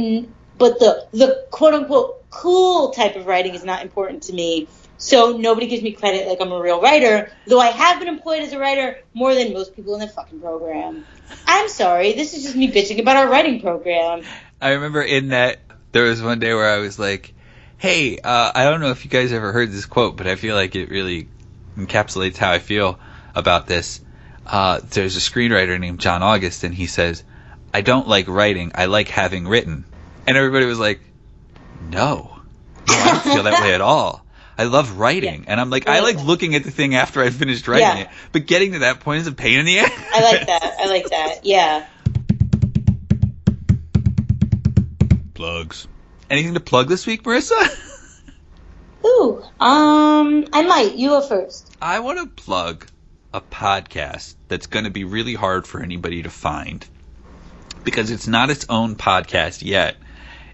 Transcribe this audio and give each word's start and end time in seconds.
but 0.58 0.80
the, 0.80 1.08
the 1.12 1.48
quote 1.52 1.74
unquote 1.74 2.30
cool 2.30 2.92
type 2.92 3.16
of 3.16 3.26
writing 3.26 3.56
is 3.56 3.64
not 3.64 3.82
important 3.82 4.24
to 4.24 4.34
me. 4.34 4.68
So 4.98 5.38
nobody 5.38 5.68
gives 5.68 5.82
me 5.82 5.94
credit 5.94 6.28
like 6.28 6.42
I'm 6.42 6.52
a 6.52 6.60
real 6.60 6.82
writer, 6.82 7.32
though 7.48 7.60
I 7.60 7.68
have 7.68 8.00
been 8.00 8.10
employed 8.10 8.44
as 8.44 8.52
a 8.52 8.60
writer 8.60 9.00
more 9.14 9.34
than 9.34 9.54
most 9.54 9.74
people 9.76 9.94
in 9.94 10.02
the 10.02 10.08
fucking 10.10 10.42
program. 10.42 11.06
I'm 11.48 11.70
sorry, 11.70 12.14
this 12.14 12.34
is 12.34 12.44
just 12.44 12.56
me 12.56 12.70
bitching 12.70 13.00
about 13.00 13.16
our 13.16 13.30
writing 13.30 13.62
program. 13.62 14.24
I 14.62 14.74
remember 14.74 15.02
in 15.02 15.30
that 15.30 15.60
there 15.94 16.04
was 16.04 16.22
one 16.22 16.40
day 16.40 16.54
where 16.54 16.70
I 16.70 16.80
was 16.80 17.00
like, 17.00 17.34
"Hey, 17.78 18.20
uh, 18.20 18.52
I 18.54 18.66
don't 18.66 18.82
know 18.82 18.92
if 18.92 19.06
you 19.06 19.10
guys 19.10 19.32
ever 19.32 19.54
heard 19.54 19.72
this 19.72 19.86
quote, 19.86 20.18
but 20.18 20.28
I 20.28 20.36
feel 20.36 20.56
like 20.56 20.76
it 20.76 20.90
really 20.90 21.30
encapsulates 21.78 22.36
how 22.36 22.52
I 22.52 22.60
feel 22.60 23.00
about 23.34 23.68
this." 23.68 24.02
Uh, 24.50 24.80
there's 24.90 25.16
a 25.16 25.20
screenwriter 25.20 25.80
named 25.80 26.00
John 26.00 26.24
August, 26.24 26.64
and 26.64 26.74
he 26.74 26.88
says, 26.88 27.24
"I 27.72 27.82
don't 27.82 28.08
like 28.08 28.28
writing. 28.28 28.72
I 28.74 28.86
like 28.86 29.08
having 29.08 29.48
written." 29.48 29.86
And 30.26 30.36
everybody 30.36 30.66
was 30.66 30.80
like, 30.80 31.02
"No, 31.92 32.40
no 32.88 32.94
I 32.94 33.12
don't 33.12 33.34
feel 33.34 33.44
that 33.44 33.62
way 33.62 33.76
at 33.76 33.82
all." 33.82 34.26
I 34.58 34.64
love 34.64 34.98
writing, 34.98 35.44
yeah. 35.44 35.52
and 35.52 35.62
I'm 35.62 35.70
like, 35.70 35.88
I, 35.88 35.98
I 35.98 36.00
like, 36.00 36.18
like 36.18 36.26
looking 36.26 36.56
at 36.56 36.64
the 36.64 36.72
thing 36.72 36.96
after 36.96 37.22
I 37.22 37.30
finished 37.30 37.68
writing 37.68 37.88
yeah. 37.88 37.98
it. 38.00 38.10
But 38.32 38.46
getting 38.46 38.74
to 38.74 38.80
that 38.80 39.00
point 39.02 39.22
is 39.22 39.28
a 39.28 39.32
pain 39.32 39.60
in 39.60 39.66
the 39.66 39.80
ass. 39.80 39.92
I 40.14 40.22
like 40.22 40.48
that. 40.48 40.76
I 40.80 40.86
like 40.88 41.10
that. 41.12 41.46
Yeah. 41.46 41.86
Plugs. 45.34 45.88
Anything 46.30 46.56
to 46.56 46.60
plug 46.60 46.90
this 46.90 47.08
week, 47.08 47.24
Marissa? 47.24 47.56
Ooh, 49.06 49.42
um, 49.60 50.46
I 50.52 50.64
might. 50.64 50.96
You 50.96 51.10
go 51.10 51.22
first. 51.22 51.74
I 51.82 52.00
want 52.00 52.20
to 52.20 52.26
plug 52.26 52.86
a 53.34 53.42
podcast 53.42 54.36
that's 54.48 54.68
going 54.68 54.86
to 54.86 54.92
be 54.92 55.04
really 55.04 55.36
hard 55.36 55.68
for 55.68 55.82
anybody 55.82 56.24
to 56.24 56.30
find 56.30 56.88
because 57.84 58.12
it's 58.12 58.28
not 58.28 58.50
its 58.50 58.66
own 58.70 58.96
podcast 58.96 59.64
yet. 59.64 59.98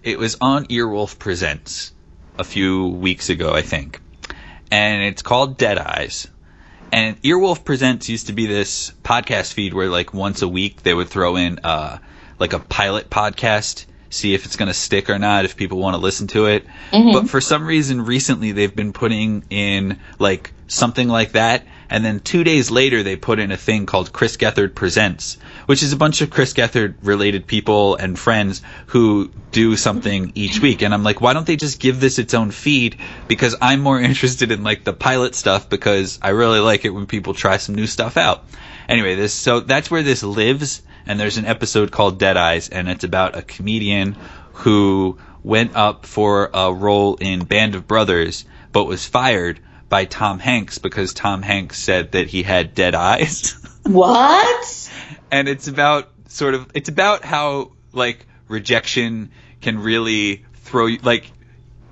It 0.03 0.19
was 0.19 0.37
on 0.41 0.65
Earwolf 0.65 1.17
Presents 1.17 1.93
a 2.37 2.43
few 2.43 2.87
weeks 2.87 3.29
ago, 3.29 3.53
I 3.53 3.61
think. 3.61 4.01
And 4.71 5.03
it's 5.03 5.21
called 5.21 5.57
Dead 5.57 5.77
Eyes. 5.77 6.27
And 6.91 7.21
Earwolf 7.23 7.65
Presents 7.65 8.09
used 8.09 8.27
to 8.27 8.33
be 8.33 8.45
this 8.45 8.91
podcast 9.03 9.53
feed 9.53 9.73
where, 9.73 9.89
like, 9.89 10.13
once 10.13 10.41
a 10.41 10.47
week 10.47 10.83
they 10.83 10.93
would 10.93 11.09
throw 11.09 11.35
in, 11.35 11.59
uh, 11.63 11.97
like 12.39 12.53
a 12.53 12.59
pilot 12.59 13.09
podcast, 13.09 13.85
see 14.15 14.33
if 14.33 14.45
it's 14.45 14.55
going 14.55 14.67
to 14.67 14.73
stick 14.73 15.09
or 15.09 15.19
not, 15.19 15.45
if 15.45 15.55
people 15.55 15.77
want 15.77 15.95
to 15.95 16.01
listen 16.01 16.27
to 16.27 16.47
it. 16.47 16.65
Mm-hmm. 16.91 17.11
But 17.11 17.29
for 17.29 17.41
some 17.41 17.65
reason, 17.65 18.05
recently 18.05 18.51
they've 18.51 18.75
been 18.75 18.93
putting 18.93 19.43
in, 19.49 19.99
like, 20.19 20.51
something 20.67 21.07
like 21.07 21.33
that 21.33 21.63
and 21.89 22.03
then 22.03 22.19
two 22.19 22.43
days 22.43 22.71
later, 22.71 23.03
they 23.03 23.15
put 23.15 23.39
in 23.39 23.51
a 23.51 23.57
thing 23.57 23.85
called 23.85 24.11
Chris 24.11 24.37
Gethard 24.37 24.73
Presents, 24.73 25.37
which 25.65 25.83
is 25.83 25.93
a 25.93 25.97
bunch 25.97 26.21
of 26.21 26.29
Chris 26.29 26.53
Gethard 26.53 26.95
related 27.03 27.45
people 27.45 27.95
and 27.95 28.17
friends 28.17 28.61
who 28.87 29.31
do 29.51 29.75
something 29.75 30.31
each 30.35 30.59
week. 30.59 30.81
And 30.81 30.93
I'm 30.93 31.03
like, 31.03 31.21
why 31.21 31.33
don't 31.33 31.45
they 31.45 31.55
just 31.55 31.79
give 31.79 31.99
this 31.99 32.17
its 32.17 32.33
own 32.33 32.51
feed? 32.51 32.97
Because 33.27 33.55
I'm 33.61 33.81
more 33.81 33.99
interested 34.09 34.51
in 34.51 34.63
like 34.63 34.83
the 34.83 34.93
pilot 34.93 35.35
stuff 35.35 35.69
because 35.69 36.19
I 36.21 36.29
really 36.29 36.59
like 36.59 36.85
it 36.85 36.89
when 36.89 37.05
people 37.05 37.33
try 37.33 37.57
some 37.57 37.75
new 37.75 37.87
stuff 37.87 38.17
out. 38.17 38.45
Anyway, 38.89 39.15
this, 39.15 39.33
so 39.33 39.59
that's 39.59 39.89
where 39.89 40.03
this 40.03 40.23
lives. 40.23 40.81
And 41.05 41.19
there's 41.19 41.37
an 41.37 41.45
episode 41.45 41.91
called 41.91 42.19
Dead 42.19 42.37
Eyes 42.37 42.69
and 42.69 42.89
it's 42.89 43.03
about 43.03 43.37
a 43.37 43.41
comedian 43.41 44.15
who 44.53 45.17
went 45.43 45.75
up 45.75 46.05
for 46.05 46.49
a 46.53 46.73
role 46.73 47.15
in 47.15 47.43
Band 47.45 47.75
of 47.75 47.87
Brothers, 47.87 48.45
but 48.71 48.85
was 48.85 49.05
fired 49.05 49.59
by 49.89 50.05
Tom 50.05 50.39
Hanks 50.39 50.79
because 50.79 51.13
Tom 51.13 51.41
Hanks 51.41 51.79
said 51.79 52.13
that 52.13 52.27
he 52.27 52.43
had 52.43 52.73
dead 52.73 52.95
eyes. 52.95 53.55
What? 53.85 54.89
and 55.31 55.47
it's 55.47 55.67
about 55.67 56.09
sort 56.27 56.53
of 56.53 56.71
it's 56.73 56.89
about 56.89 57.23
how 57.23 57.73
like 57.93 58.25
rejection 58.47 59.31
can 59.61 59.79
really 59.79 60.45
throw 60.53 60.87
you 60.87 60.99
like 61.03 61.31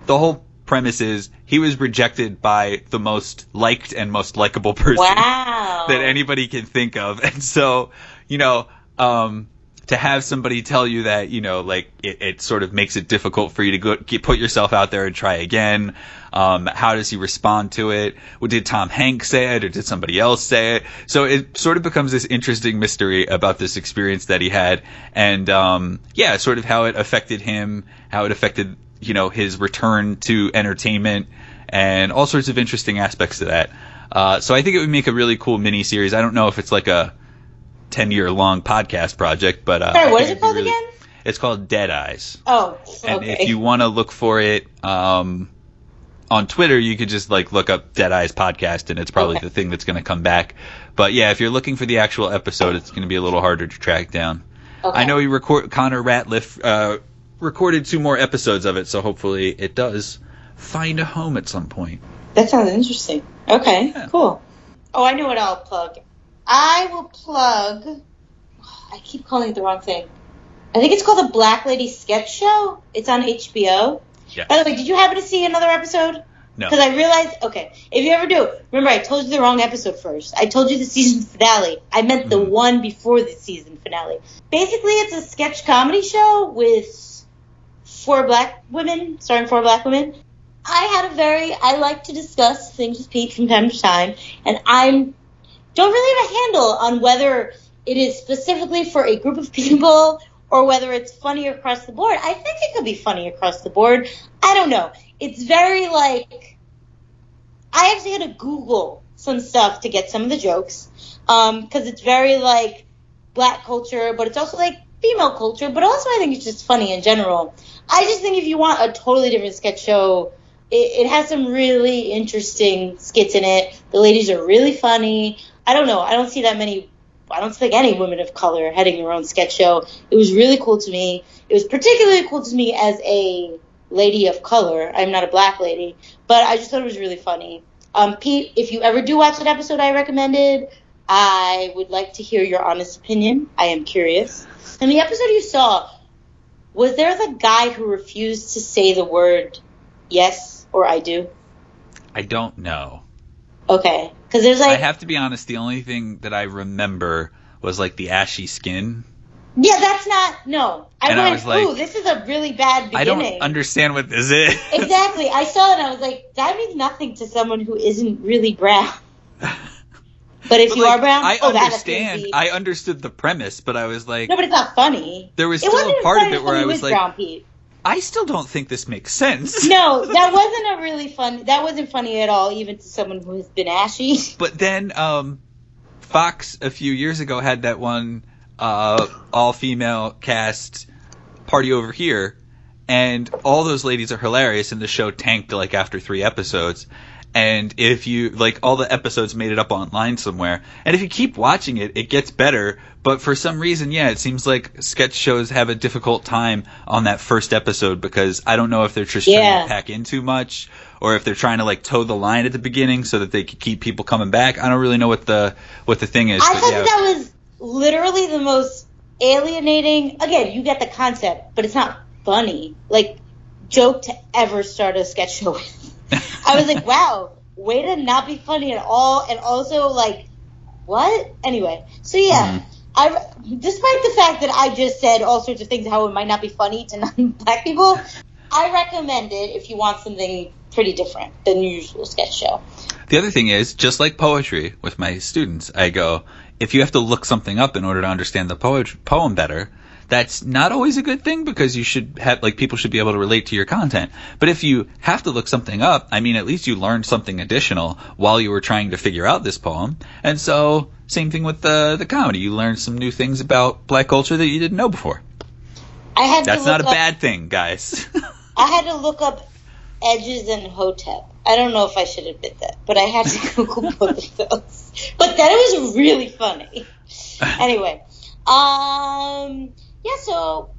the 0.06 0.18
whole 0.18 0.46
premise 0.66 1.02
is 1.02 1.30
he 1.46 1.60
was 1.60 1.80
rejected 1.80 2.42
by 2.42 2.82
the 2.90 3.00
most 3.00 3.46
liked 3.54 3.94
and 3.94 4.12
most 4.12 4.38
likable 4.38 4.74
person 4.74 5.04
wow. 5.04 5.86
that 5.90 6.02
anybody 6.02 6.48
can 6.48 6.66
think 6.66 6.98
of. 6.98 7.24
And 7.24 7.44
so, 7.44 7.92
you 8.28 8.38
know, 8.38 8.68
um, 8.98 9.48
to 9.88 9.98
have 9.98 10.24
somebody 10.24 10.62
tell 10.62 10.88
you 10.88 11.04
that, 11.04 11.30
you 11.30 11.42
know, 11.42 11.62
like 11.62 11.92
it, 12.02 12.22
it 12.22 12.42
sort 12.42 12.64
of 12.64 12.72
makes 12.72 12.96
it 12.96 13.08
difficult 13.08 13.52
for 13.52 13.64
you 13.64 13.72
to 13.72 13.78
go 13.78 13.96
get, 13.98 14.24
put 14.24 14.40
yourself 14.40 14.72
out 14.72 14.92
there 14.92 15.06
and 15.06 15.16
try 15.16 15.36
again. 15.36 15.94
Um, 16.32 16.66
how 16.66 16.96
does 16.96 17.10
he 17.10 17.18
respond 17.18 17.74
to 17.74 17.92
it? 17.92 18.16
Well, 18.40 18.48
did 18.48 18.66
Tom 18.66 18.90
Hanks 18.90 19.30
say 19.30 19.56
it 19.56 19.64
or 19.64 19.70
did 19.70 19.86
somebody 19.86 20.20
else 20.20 20.42
say 20.42 20.78
it? 20.78 20.84
So 21.06 21.26
it 21.26 21.58
sort 21.58 21.78
of 21.78 21.84
becomes 21.84 22.12
this 22.12 22.26
interesting 22.26 22.80
mystery 22.80 23.26
about 23.26 23.58
this 23.58 23.76
experience 23.76 24.26
that 24.26 24.42
he 24.42 24.50
had 24.50 24.84
and, 25.14 25.50
um, 25.50 26.00
yeah, 26.16 26.38
sort 26.38 26.58
of 26.58 26.66
how 26.66 26.86
it 26.86 26.96
affected 26.96 27.42
him, 27.42 27.84
how 28.10 28.26
it 28.26 28.32
affected, 28.32 28.78
you 29.02 29.14
know, 29.14 29.30
his 29.30 29.60
return 29.60 30.16
to 30.22 30.50
entertainment 30.54 31.28
and 31.68 32.12
all 32.14 32.26
sorts 32.26 32.48
of 32.48 32.58
interesting 32.58 33.00
aspects 33.00 33.40
to 33.40 33.46
that. 33.46 33.70
Uh, 34.12 34.40
so 34.40 34.56
I 34.56 34.62
think 34.62 34.78
it 34.78 34.80
would 34.80 34.90
make 34.90 35.08
a 35.08 35.14
really 35.14 35.38
cool 35.38 35.58
mini 35.58 35.84
series. 35.84 36.14
I 36.14 36.22
don't 36.22 36.36
know 36.36 36.48
if 36.48 36.58
it's 36.58 36.72
like 36.72 36.88
a, 36.88 37.14
10 37.94 38.12
year 38.12 38.32
long 38.32 38.62
podcast 38.62 39.18
project, 39.18 39.64
but 39.64 39.82
uh, 39.82 39.94
Sorry, 39.94 40.12
what 40.12 40.24
is 40.24 40.32
it 40.32 40.42
called 40.42 40.56
really, 40.56 40.70
again? 40.70 40.84
It's 41.26 41.38
called 41.38 41.68
Dead 41.68 41.92
Eyes. 41.92 42.40
Oh, 42.46 42.80
okay. 42.88 43.08
And 43.08 43.24
if 43.24 43.48
you 43.48 43.60
want 43.60 43.82
to 43.82 43.88
look 43.88 44.12
for 44.12 44.42
it 44.42 44.66
um, 44.84 45.50
on 46.30 46.48
Twitter, 46.48 46.78
you 46.78 46.98
could 46.98 47.10
just 47.10 47.30
like 47.30 47.52
look 47.52 47.70
up 47.70 47.94
Dead 47.94 48.12
Eyes 48.12 48.32
podcast, 48.32 48.90
and 48.90 49.00
it's 49.00 49.12
probably 49.12 49.38
okay. 49.38 49.46
the 49.46 49.52
thing 49.52 49.70
that's 49.70 49.86
going 49.86 49.96
to 49.96 50.04
come 50.04 50.24
back. 50.24 50.56
But 50.96 51.14
yeah, 51.14 51.32
if 51.32 51.40
you're 51.40 51.52
looking 51.52 51.76
for 51.76 51.86
the 51.86 52.00
actual 52.00 52.30
episode, 52.30 52.76
it's 52.76 52.90
going 52.90 53.04
to 53.04 53.08
be 53.08 53.16
a 53.16 53.22
little 53.22 53.42
harder 53.42 53.68
to 53.68 53.80
track 53.80 54.10
down. 54.10 54.44
Okay. 54.84 55.00
I 55.00 55.06
know 55.06 55.20
he 55.20 55.28
record 55.28 55.70
Connor 55.70 56.02
Ratliff 56.02 56.60
uh, 56.62 56.98
recorded 57.40 57.86
two 57.86 58.00
more 58.00 58.18
episodes 58.18 58.66
of 58.66 58.76
it, 58.78 58.88
so 58.88 59.02
hopefully 59.02 59.50
it 59.50 59.76
does 59.76 60.18
find 60.56 61.00
a 61.00 61.06
home 61.06 61.38
at 61.38 61.48
some 61.48 61.68
point. 61.68 62.02
That 62.34 62.50
sounds 62.50 62.72
interesting. 62.72 63.26
Okay, 63.48 63.92
yeah. 63.96 64.08
cool. 64.08 64.42
Oh, 64.94 65.04
I 65.04 65.14
know 65.14 65.28
what 65.28 65.38
I'll 65.38 65.58
plug. 65.58 66.00
I 66.46 66.90
will 66.92 67.06
plug. 67.06 68.02
I 68.92 69.00
keep 69.04 69.26
calling 69.26 69.50
it 69.50 69.56
the 69.56 69.62
wrong 69.62 69.82
thing. 69.82 70.08
I 70.76 70.80
think 70.80 70.94
it's 70.94 71.04
called 71.04 71.28
the 71.28 71.32
Black 71.32 71.66
Lady 71.66 71.88
Sketch 71.88 72.34
Show. 72.34 72.82
It's 72.94 73.10
on 73.10 73.22
HBO. 73.22 74.02
Yeah. 74.30 74.46
By 74.48 74.58
the 74.58 74.70
way, 74.70 74.76
did 74.76 74.88
you 74.88 74.96
happen 74.96 75.18
to 75.18 75.22
see 75.22 75.46
another 75.46 75.68
episode? 75.68 76.24
No. 76.56 76.70
Because 76.70 76.80
I 76.80 76.96
realized, 76.96 77.36
okay, 77.44 77.74
if 77.92 78.06
you 78.06 78.12
ever 78.12 78.28
do, 78.28 78.50
remember 78.72 78.90
I 78.90 79.00
told 79.00 79.26
you 79.26 79.32
the 79.32 79.42
wrong 79.42 79.60
episode 79.62 80.00
first. 80.00 80.36
I 80.38 80.46
told 80.46 80.70
you 80.70 80.78
the 80.78 80.86
season 80.86 81.24
finale. 81.24 81.78
I 81.92 82.04
meant 82.04 82.30
the 82.30 82.40
mm. 82.40 82.50
one 82.50 82.82
before 82.82 83.22
the 83.22 83.32
season 83.32 83.78
finale. 83.78 84.20
Basically, 84.52 84.94
it's 84.94 85.16
a 85.16 85.22
sketch 85.22 85.66
comedy 85.66 86.04
show 86.04 86.52
with 86.52 87.26
four 87.84 88.28
black 88.28 88.64
women, 88.70 89.20
starring 89.20 89.48
four 89.48 89.62
black 89.62 89.84
women. 89.86 90.16
I 90.66 90.86
had 90.86 91.12
a 91.12 91.16
very, 91.16 91.54
I 91.54 91.78
like 91.78 92.06
to 92.06 92.14
discuss 92.14 92.74
things 92.74 93.00
with 93.00 93.10
Pete 93.10 93.34
from 93.34 93.48
time 93.48 93.70
to 93.70 93.82
time, 93.82 94.16
and 94.46 94.60
I'm 94.66 95.16
don't 95.76 95.92
really 95.92 96.22
have 96.22 96.32
a 96.32 96.40
handle 96.40 96.72
on 96.72 97.02
whether 97.02 97.54
it 97.86 97.98
is 97.98 98.18
specifically 98.18 98.86
for 98.86 99.06
a 99.06 99.18
group 99.18 99.38
of 99.38 99.52
people 99.52 100.20
or 100.50 100.66
whether 100.66 100.92
it's 100.92 101.12
funny 101.14 101.48
across 101.48 101.86
the 101.86 101.92
board. 101.92 102.18
I 102.22 102.34
think 102.34 102.58
it 102.62 102.76
could 102.76 102.86
be 102.86 102.96
funny 102.96 103.28
across 103.28 103.62
the 103.62 103.70
board. 103.70 104.08
I 104.42 104.54
don't 104.54 104.70
know. 104.70 104.92
It's 105.20 105.44
very 105.44 105.88
like 105.88 106.58
I 107.74 107.94
actually 107.96 108.12
had 108.12 108.22
to 108.22 108.38
Google 108.38 109.04
some 109.16 109.40
stuff 109.40 109.82
to 109.82 109.90
get 109.90 110.10
some 110.10 110.24
of 110.24 110.30
the 110.30 110.38
jokes 110.38 110.90
because 111.26 111.50
um, 111.50 111.68
it's 111.72 112.02
very 112.02 112.38
like 112.38 112.86
black 113.34 113.64
culture, 113.64 114.14
but 114.14 114.28
it's 114.28 114.38
also 114.38 114.58
like 114.58 114.76
female 115.02 115.36
culture. 115.38 115.70
But 115.70 115.84
also, 115.84 116.10
I 116.10 116.18
think 116.20 116.36
it's 116.36 116.46
just 116.46 116.66
funny 116.66 116.94
in 116.94 117.02
general. 117.02 117.56
I 117.90 118.04
just 118.04 118.22
think 118.22 118.38
if 118.38 118.46
you 118.46 118.58
want 118.58 118.80
a 118.80 118.94
totally 118.94 119.30
different 119.32 119.56
sketch 119.56 119.82
show, 119.82 120.34
it, 120.70 121.06
it 121.06 121.08
has 121.08 121.30
some 121.30 121.48
really 121.48 122.12
interesting 122.12 123.00
skits 123.00 123.36
in 123.36 123.44
it. 123.44 123.82
The 123.92 124.00
ladies 124.00 124.30
are 124.30 124.46
really 124.46 124.74
funny. 124.74 125.40
I 125.66 125.74
don't 125.74 125.88
know. 125.88 126.00
I 126.00 126.14
don't 126.14 126.30
see 126.30 126.44
that 126.44 126.58
many. 126.58 126.90
I 127.32 127.40
don't 127.40 127.56
think 127.56 127.74
any 127.74 127.98
women 127.98 128.20
of 128.20 128.34
color 128.34 128.72
heading 128.72 128.98
their 128.98 129.12
own 129.12 129.24
sketch 129.24 129.56
show. 129.56 129.86
It 130.12 130.16
was 130.16 130.34
really 130.34 130.58
cool 130.58 130.78
to 130.78 130.92
me. 130.92 131.24
It 131.50 131.54
was 131.54 131.64
particularly 131.64 132.28
cool 132.28 132.44
to 132.44 132.56
me 132.56 132.74
as 132.74 133.00
a 133.04 133.58
lady 133.90 134.28
of 134.28 134.44
color. 134.44 134.92
I'm 134.94 135.12
not 135.12 135.24
a 135.24 135.28
black 135.28 135.60
lady, 135.60 135.96
but 136.28 136.44
I 136.44 136.58
just 136.58 136.70
thought 136.72 136.82
it 136.82 136.86
was 136.86 136.98
really 136.98 137.16
funny. 137.16 137.64
Um, 137.96 138.18
Pete, 138.18 138.54
if 138.56 138.72
you 138.72 138.82
ever 138.82 139.02
do 139.02 139.18
watch 139.18 139.38
that 139.38 139.48
episode 139.48 139.80
I 139.80 139.94
recommended, 139.94 140.68
I 141.08 141.72
would 141.76 141.90
like 141.90 142.14
to 142.14 142.24
hear 142.24 142.44
your 142.44 142.64
honest 142.64 142.98
opinion. 142.98 143.50
I 143.58 143.66
am 143.66 143.86
curious. 143.86 144.48
In 144.82 144.90
the 144.90 145.00
episode 145.00 145.26
you 145.26 145.42
saw, 145.42 145.90
was 146.74 146.96
there 146.96 147.16
the 147.16 147.36
guy 147.40 147.70
who 147.70 147.86
refused 147.86 148.54
to 148.54 148.62
say 148.62 148.94
the 148.94 149.06
word 149.06 149.60
yes 150.10 150.66
or 150.72 150.86
I 150.86 151.00
do? 151.00 151.30
I 152.16 152.24
don't 152.24 152.58
know. 152.58 153.04
Okay, 153.70 154.12
because 154.34 154.44
there's 154.44 154.60
like 154.60 154.72
I 154.72 154.76
have 154.82 154.98
to 155.00 155.06
be 155.06 155.16
honest. 155.16 155.48
The 155.48 155.58
only 155.58 155.82
thing 155.82 156.18
that 156.20 156.34
I 156.34 156.44
remember 156.44 157.32
was 157.62 157.78
like 157.78 157.96
the 157.96 158.10
ashy 158.10 158.48
skin 158.48 159.04
Yeah, 159.56 159.78
that's 159.80 160.08
not 160.08 160.48
no. 160.48 160.88
I 161.00 161.12
And 161.12 161.22
I 161.22 161.32
was 161.32 161.46
like- 161.46 161.64
ooh, 161.64 161.76
this 161.76 161.94
is 161.96 162.08
a 162.08 162.26
really 162.26 162.52
bad 162.54 162.90
beginning. 162.90 162.98
I 162.98 163.04
don't 163.04 163.42
understand 163.44 163.94
what 163.94 164.10
this 164.10 164.32
is. 164.32 164.60
exactly. 164.74 165.30
I 165.30 165.44
saw 165.44 165.74
it 165.74 165.78
and 165.78 165.88
I 165.88 165.92
was 165.92 166.02
like, 166.02 166.34
that 166.36 166.58
means 166.58 166.76
nothing 166.76 167.14
to 167.16 167.28
someone 167.28 167.60
who 167.60 167.76
isn't 167.76 168.22
really 168.22 168.54
brown. 168.54 168.92
But 170.50 170.60
if 170.60 170.72
But, 170.72 170.78
you 170.78 170.84
like, 170.84 170.98
are 170.98 171.00
brown, 171.00 171.24
I 171.24 171.40
oh, 171.42 171.56
understand. 171.58 172.26
I 172.34 172.50
understood 172.50 173.02
the 173.02 173.10
premise, 173.10 173.62
but 173.62 173.78
I 173.78 173.86
was 173.86 174.10
like, 174.10 174.28
no, 174.28 174.36
but 174.36 174.44
it's 174.44 174.52
not 174.52 174.76
funny. 174.76 175.32
there 175.38 175.48
was 175.48 175.64
it 175.64 175.72
still 175.72 175.90
a 175.90 176.02
part 176.02 176.22
of 176.28 176.34
it 176.34 176.44
where 176.44 176.58
I 176.58 176.66
was 176.66 176.84
like, 176.84 176.92
brown, 176.92 177.14
Pete. 177.14 177.46
I 177.86 178.00
still 178.00 178.26
don't 178.26 178.48
think 178.48 178.70
this 178.70 178.88
makes 178.88 179.12
sense. 179.12 179.68
No, 179.68 180.06
that 180.14 180.34
wasn't 180.34 180.80
a 180.80 180.82
really 180.82 181.10
fun. 181.10 181.46
That 181.46 181.64
wasn't 181.64 181.90
funny 181.90 182.22
at 182.22 182.30
all, 182.30 182.52
even 182.52 182.78
to 182.78 182.84
someone 182.84 183.22
who 183.22 183.36
has 183.38 183.48
been 183.50 183.68
ashy. 183.68 184.18
But 184.38 184.58
then 184.58 184.92
um, 184.96 185.40
Fox 186.02 186.58
a 186.62 186.70
few 186.70 186.92
years 186.92 187.20
ago 187.20 187.40
had 187.40 187.64
that 187.64 187.80
one 187.80 188.24
uh, 188.58 189.08
all 189.32 189.54
female 189.54 190.12
cast 190.12 190.88
party 191.48 191.74
over 191.74 191.92
here, 191.92 192.38
and 192.88 193.30
all 193.44 193.64
those 193.64 193.84
ladies 193.84 194.12
are 194.12 194.18
hilarious, 194.18 194.72
and 194.72 194.82
the 194.82 194.88
show 194.88 195.12
tanked 195.12 195.52
like 195.52 195.74
after 195.74 196.00
three 196.00 196.24
episodes. 196.24 196.88
And 197.36 197.74
if 197.78 198.06
you 198.06 198.30
like 198.30 198.60
all 198.62 198.76
the 198.76 198.92
episodes 198.92 199.34
made 199.34 199.52
it 199.52 199.60
up 199.60 199.72
online 199.72 200.18
somewhere, 200.18 200.62
and 200.86 200.96
if 200.96 201.02
you 201.02 201.08
keep 201.08 201.36
watching 201.36 201.78
it, 201.78 201.98
it 201.98 202.10
gets 202.10 202.30
better. 202.30 202.80
But 203.02 203.22
for 203.22 203.36
some 203.36 203.60
reason, 203.60 203.92
yeah, 203.92 204.10
it 204.10 204.20
seems 204.20 204.46
like 204.46 204.84
sketch 204.84 205.14
shows 205.14 205.50
have 205.50 205.70
a 205.70 205.76
difficult 205.76 206.26
time 206.26 206.64
on 206.88 207.06
that 207.06 207.20
first 207.20 207.52
episode 207.52 208.02
because 208.02 208.44
I 208.46 208.56
don't 208.56 208.70
know 208.70 208.84
if 208.84 208.94
they're 208.94 209.06
just 209.06 209.28
trying 209.28 209.64
to 209.64 209.68
pack 209.68 209.90
in 209.90 210.04
too 210.04 210.22
much 210.22 210.70
or 211.02 211.16
if 211.16 211.24
they're 211.24 211.36
trying 211.36 211.58
to 211.58 211.66
like 211.66 211.84
toe 211.84 212.04
the 212.04 212.16
line 212.16 212.46
at 212.46 212.52
the 212.52 212.60
beginning 212.60 213.04
so 213.04 213.20
that 213.20 213.32
they 213.32 213.44
can 213.44 213.60
keep 213.60 213.82
people 213.82 214.06
coming 214.06 214.30
back. 214.32 214.58
I 214.58 214.70
don't 214.70 214.80
really 214.80 214.98
know 214.98 215.08
what 215.10 215.26
the 215.26 215.56
what 215.86 216.00
the 216.00 216.08
thing 216.08 216.30
is. 216.30 216.42
I 216.42 216.54
but 216.54 216.60
thought 216.62 216.72
yeah. 216.72 216.80
that, 216.80 216.86
that 216.86 217.18
was 217.18 217.32
literally 217.60 218.28
the 218.28 218.40
most 218.40 218.88
alienating. 219.20 220.22
Again, 220.22 220.54
you 220.54 220.62
get 220.62 220.80
the 220.80 220.88
concept, 220.88 221.56
but 221.56 221.66
it's 221.66 221.76
not 221.76 222.00
funny. 222.24 222.76
Like 222.90 223.18
joke 223.70 224.04
to 224.04 224.14
ever 224.34 224.64
start 224.64 224.96
a 224.96 225.04
sketch 225.04 225.36
show 225.36 225.52
with. 225.52 225.93
I 226.46 226.56
was 226.58 226.68
like, 226.68 226.86
wow, 226.86 227.32
way 227.56 227.84
to 227.84 227.96
not 227.96 228.28
be 228.28 228.38
funny 228.38 228.74
at 228.74 228.84
all, 228.86 229.26
and 229.30 229.40
also 229.40 229.88
like, 229.90 230.30
what? 230.86 231.36
Anyway, 231.44 231.84
so 232.02 232.18
yeah. 232.18 232.60
Mhm. 232.60 232.64
I, 232.96 233.10
despite 233.10 234.04
the 234.04 234.14
fact 234.16 234.42
that 234.42 234.52
I 234.52 234.76
just 234.76 235.00
said 235.02 235.24
all 235.24 235.42
sorts 235.42 235.62
of 235.62 235.68
things 235.68 235.88
how 235.88 236.08
it 236.08 236.14
might 236.14 236.28
not 236.28 236.42
be 236.42 236.50
funny 236.50 236.86
to 236.86 236.98
non-black 237.18 237.64
people, 237.64 238.00
I 238.52 238.72
recommend 238.72 239.32
it 239.32 239.56
if 239.56 239.70
you 239.70 239.78
want 239.78 240.00
something 240.00 240.54
pretty 240.72 240.94
different 240.94 241.34
than 241.44 241.64
your 241.64 241.72
usual 241.72 242.06
sketch 242.06 242.36
show. 242.36 242.62
The 243.10 243.18
other 243.18 243.32
thing 243.32 243.48
is, 243.48 243.74
just 243.74 244.00
like 244.00 244.18
poetry 244.18 244.76
with 244.84 245.00
my 245.00 245.18
students, 245.18 245.72
I 245.74 245.90
go, 245.90 246.26
if 246.60 246.74
you 246.74 246.82
have 246.82 246.92
to 246.92 247.00
look 247.00 247.26
something 247.26 247.60
up 247.60 247.76
in 247.76 247.84
order 247.84 248.02
to 248.02 248.08
understand 248.08 248.50
the 248.50 248.56
poet- 248.56 249.04
poem 249.06 249.34
better, 249.34 249.72
that's 250.08 250.44
not 250.44 250.72
always 250.72 250.98
a 250.98 251.02
good 251.02 251.24
thing 251.24 251.44
because 251.44 251.76
you 251.76 251.84
should 251.84 252.20
have, 252.20 252.44
like, 252.44 252.58
people 252.58 252.78
should 252.78 252.92
be 252.92 253.00
able 253.00 253.14
to 253.14 253.18
relate 253.18 253.48
to 253.48 253.56
your 253.56 253.66
content. 253.66 254.12
But 254.40 254.50
if 254.50 254.64
you 254.64 254.88
have 255.00 255.24
to 255.24 255.32
look 255.32 255.48
something 255.48 255.82
up, 255.82 256.10
I 256.12 256.20
mean, 256.20 256.36
at 256.36 256.46
least 256.46 256.68
you 256.68 256.76
learned 256.76 257.06
something 257.06 257.40
additional 257.40 257.98
while 258.18 258.40
you 258.40 258.52
were 258.52 258.62
trying 258.62 258.92
to 258.92 258.98
figure 258.98 259.26
out 259.26 259.44
this 259.44 259.58
poem. 259.58 259.98
And 260.24 260.40
so, 260.40 260.92
same 261.08 261.32
thing 261.32 261.44
with 261.44 261.62
the, 261.62 261.96
the 261.98 262.06
comedy. 262.06 262.40
You 262.40 262.52
learned 262.54 262.80
some 262.80 262.98
new 262.98 263.12
things 263.12 263.42
about 263.42 263.88
black 263.88 264.08
culture 264.08 264.38
that 264.38 264.48
you 264.48 264.60
didn't 264.60 264.78
know 264.78 264.90
before. 264.90 265.22
I 266.16 266.24
had 266.24 266.46
That's 266.46 266.66
not 266.66 266.82
a 266.82 266.86
up, 266.86 266.92
bad 266.92 267.20
thing, 267.20 267.48
guys. 267.48 268.08
I 268.58 268.68
had 268.68 268.86
to 268.86 268.96
look 268.96 269.22
up 269.22 269.50
Edges 270.04 270.48
and 270.50 270.68
Hotep. 270.68 271.26
I 271.46 271.56
don't 271.56 271.74
know 271.74 271.86
if 271.86 271.98
I 271.98 272.04
should 272.06 272.28
admit 272.28 272.60
that, 272.60 272.78
but 272.86 272.98
I 272.98 273.02
had 273.02 273.26
to 273.26 273.56
Google 273.56 273.92
both 273.92 274.40
of 274.40 274.50
those. 274.50 275.14
But 275.18 275.38
that 275.38 275.50
was 275.52 275.96
really 275.96 276.30
funny. 276.30 276.86
Anyway, 277.60 278.02
um, 278.48 279.74
yeah. 280.04 280.16
So 280.22 280.70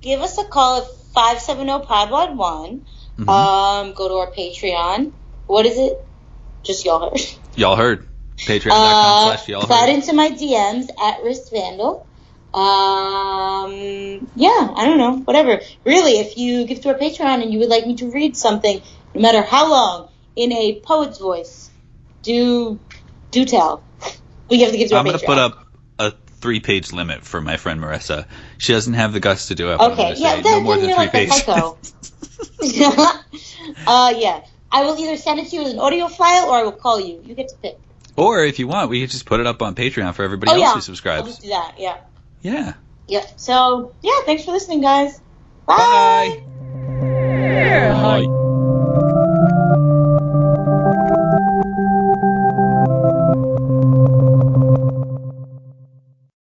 give 0.00 0.20
us 0.20 0.38
a 0.38 0.44
call 0.44 0.82
at 0.82 0.86
five 1.14 1.40
seven 1.40 1.66
zero 1.66 1.80
pod 1.80 2.10
one. 2.36 2.86
Mhm. 3.18 3.28
Um, 3.28 3.92
go 3.94 4.08
to 4.08 4.14
our 4.14 4.30
Patreon. 4.30 5.12
What 5.46 5.66
is 5.66 5.78
it? 5.78 6.04
Just 6.62 6.84
y'all 6.84 7.10
heard. 7.10 7.20
y'all 7.56 7.76
heard. 7.76 8.06
Patreon.com 8.36 8.72
Uh, 8.72 9.24
slash 9.36 9.48
y'all 9.48 9.62
slide 9.66 9.86
heard. 9.88 9.94
into 9.96 10.12
my 10.12 10.30
DMs 10.30 10.88
at 11.02 11.22
Wrist 11.24 11.50
Vandal. 11.50 12.06
Um, 12.54 13.72
yeah, 14.36 14.72
I 14.76 14.84
don't 14.86 14.98
know, 14.98 15.16
whatever. 15.24 15.60
Really, 15.84 16.12
if 16.20 16.36
you 16.38 16.64
give 16.66 16.80
to 16.82 16.90
our 16.90 16.94
Patreon 16.98 17.42
and 17.42 17.52
you 17.52 17.58
would 17.58 17.68
like 17.68 17.86
me 17.86 17.96
to 17.96 18.10
read 18.10 18.36
something, 18.36 18.80
no 19.14 19.20
matter 19.20 19.42
how 19.42 19.70
long, 19.70 20.08
in 20.36 20.52
a 20.52 20.80
poet's 20.84 21.18
voice, 21.18 21.70
do 22.22 22.78
do 23.30 23.44
tell. 23.44 23.82
We 24.48 24.60
have 24.62 24.70
to 24.70 24.78
give 24.78 24.88
to 24.90 24.96
our 24.96 25.02
Patreon. 25.02 25.06
I'm 25.06 25.06
going 25.06 25.18
to 25.18 25.26
put 25.26 25.38
up 25.38 25.67
three 26.40 26.60
page 26.60 26.92
limit 26.92 27.24
for 27.24 27.40
my 27.40 27.56
friend 27.56 27.80
Marissa. 27.80 28.26
She 28.58 28.72
doesn't 28.72 28.94
have 28.94 29.12
the 29.12 29.20
guts 29.20 29.48
to 29.48 29.54
do 29.54 29.72
it. 29.72 29.78
but 29.78 29.84
I'm 29.84 29.92
Okay, 29.92 30.14
yeah, 30.16 30.36
say 30.36 30.42
then, 30.42 30.52
no 30.52 30.60
more 30.60 30.76
then 30.76 30.86
than 30.86 30.96
three 30.96 31.22
like 31.22 31.48
a 31.48 31.74
pages. 31.76 31.94
uh, 33.86 34.14
yeah. 34.16 34.44
I 34.70 34.84
will 34.84 34.98
either 34.98 35.16
send 35.16 35.40
it 35.40 35.48
to 35.48 35.56
you 35.56 35.62
as 35.62 35.72
an 35.72 35.78
audio 35.78 36.08
file 36.08 36.50
or 36.50 36.56
I 36.56 36.62
will 36.62 36.72
call 36.72 37.00
you. 37.00 37.22
You 37.24 37.34
get 37.34 37.48
to 37.48 37.56
pick. 37.56 37.78
or 38.16 38.44
if 38.44 38.58
you 38.58 38.68
want, 38.68 38.90
we 38.90 39.00
could 39.00 39.10
just 39.10 39.24
put 39.24 39.40
it 39.40 39.46
up 39.46 39.62
on 39.62 39.74
Patreon 39.74 40.14
for 40.14 40.22
everybody 40.22 40.52
oh, 40.52 40.54
else 40.54 40.62
yeah. 40.62 40.70
who 40.70 40.76
I'll 40.76 40.82
subscribes. 40.82 41.28
just 41.28 41.42
do 41.42 41.48
that, 41.48 41.74
yeah. 41.78 41.98
Yeah. 42.42 42.74
Yeah. 43.06 43.26
So, 43.36 43.94
yeah, 44.02 44.20
thanks 44.26 44.44
for 44.44 44.52
listening, 44.52 44.82
guys. 44.82 45.20
Bye. 45.66 46.42
Bye. 47.00 48.44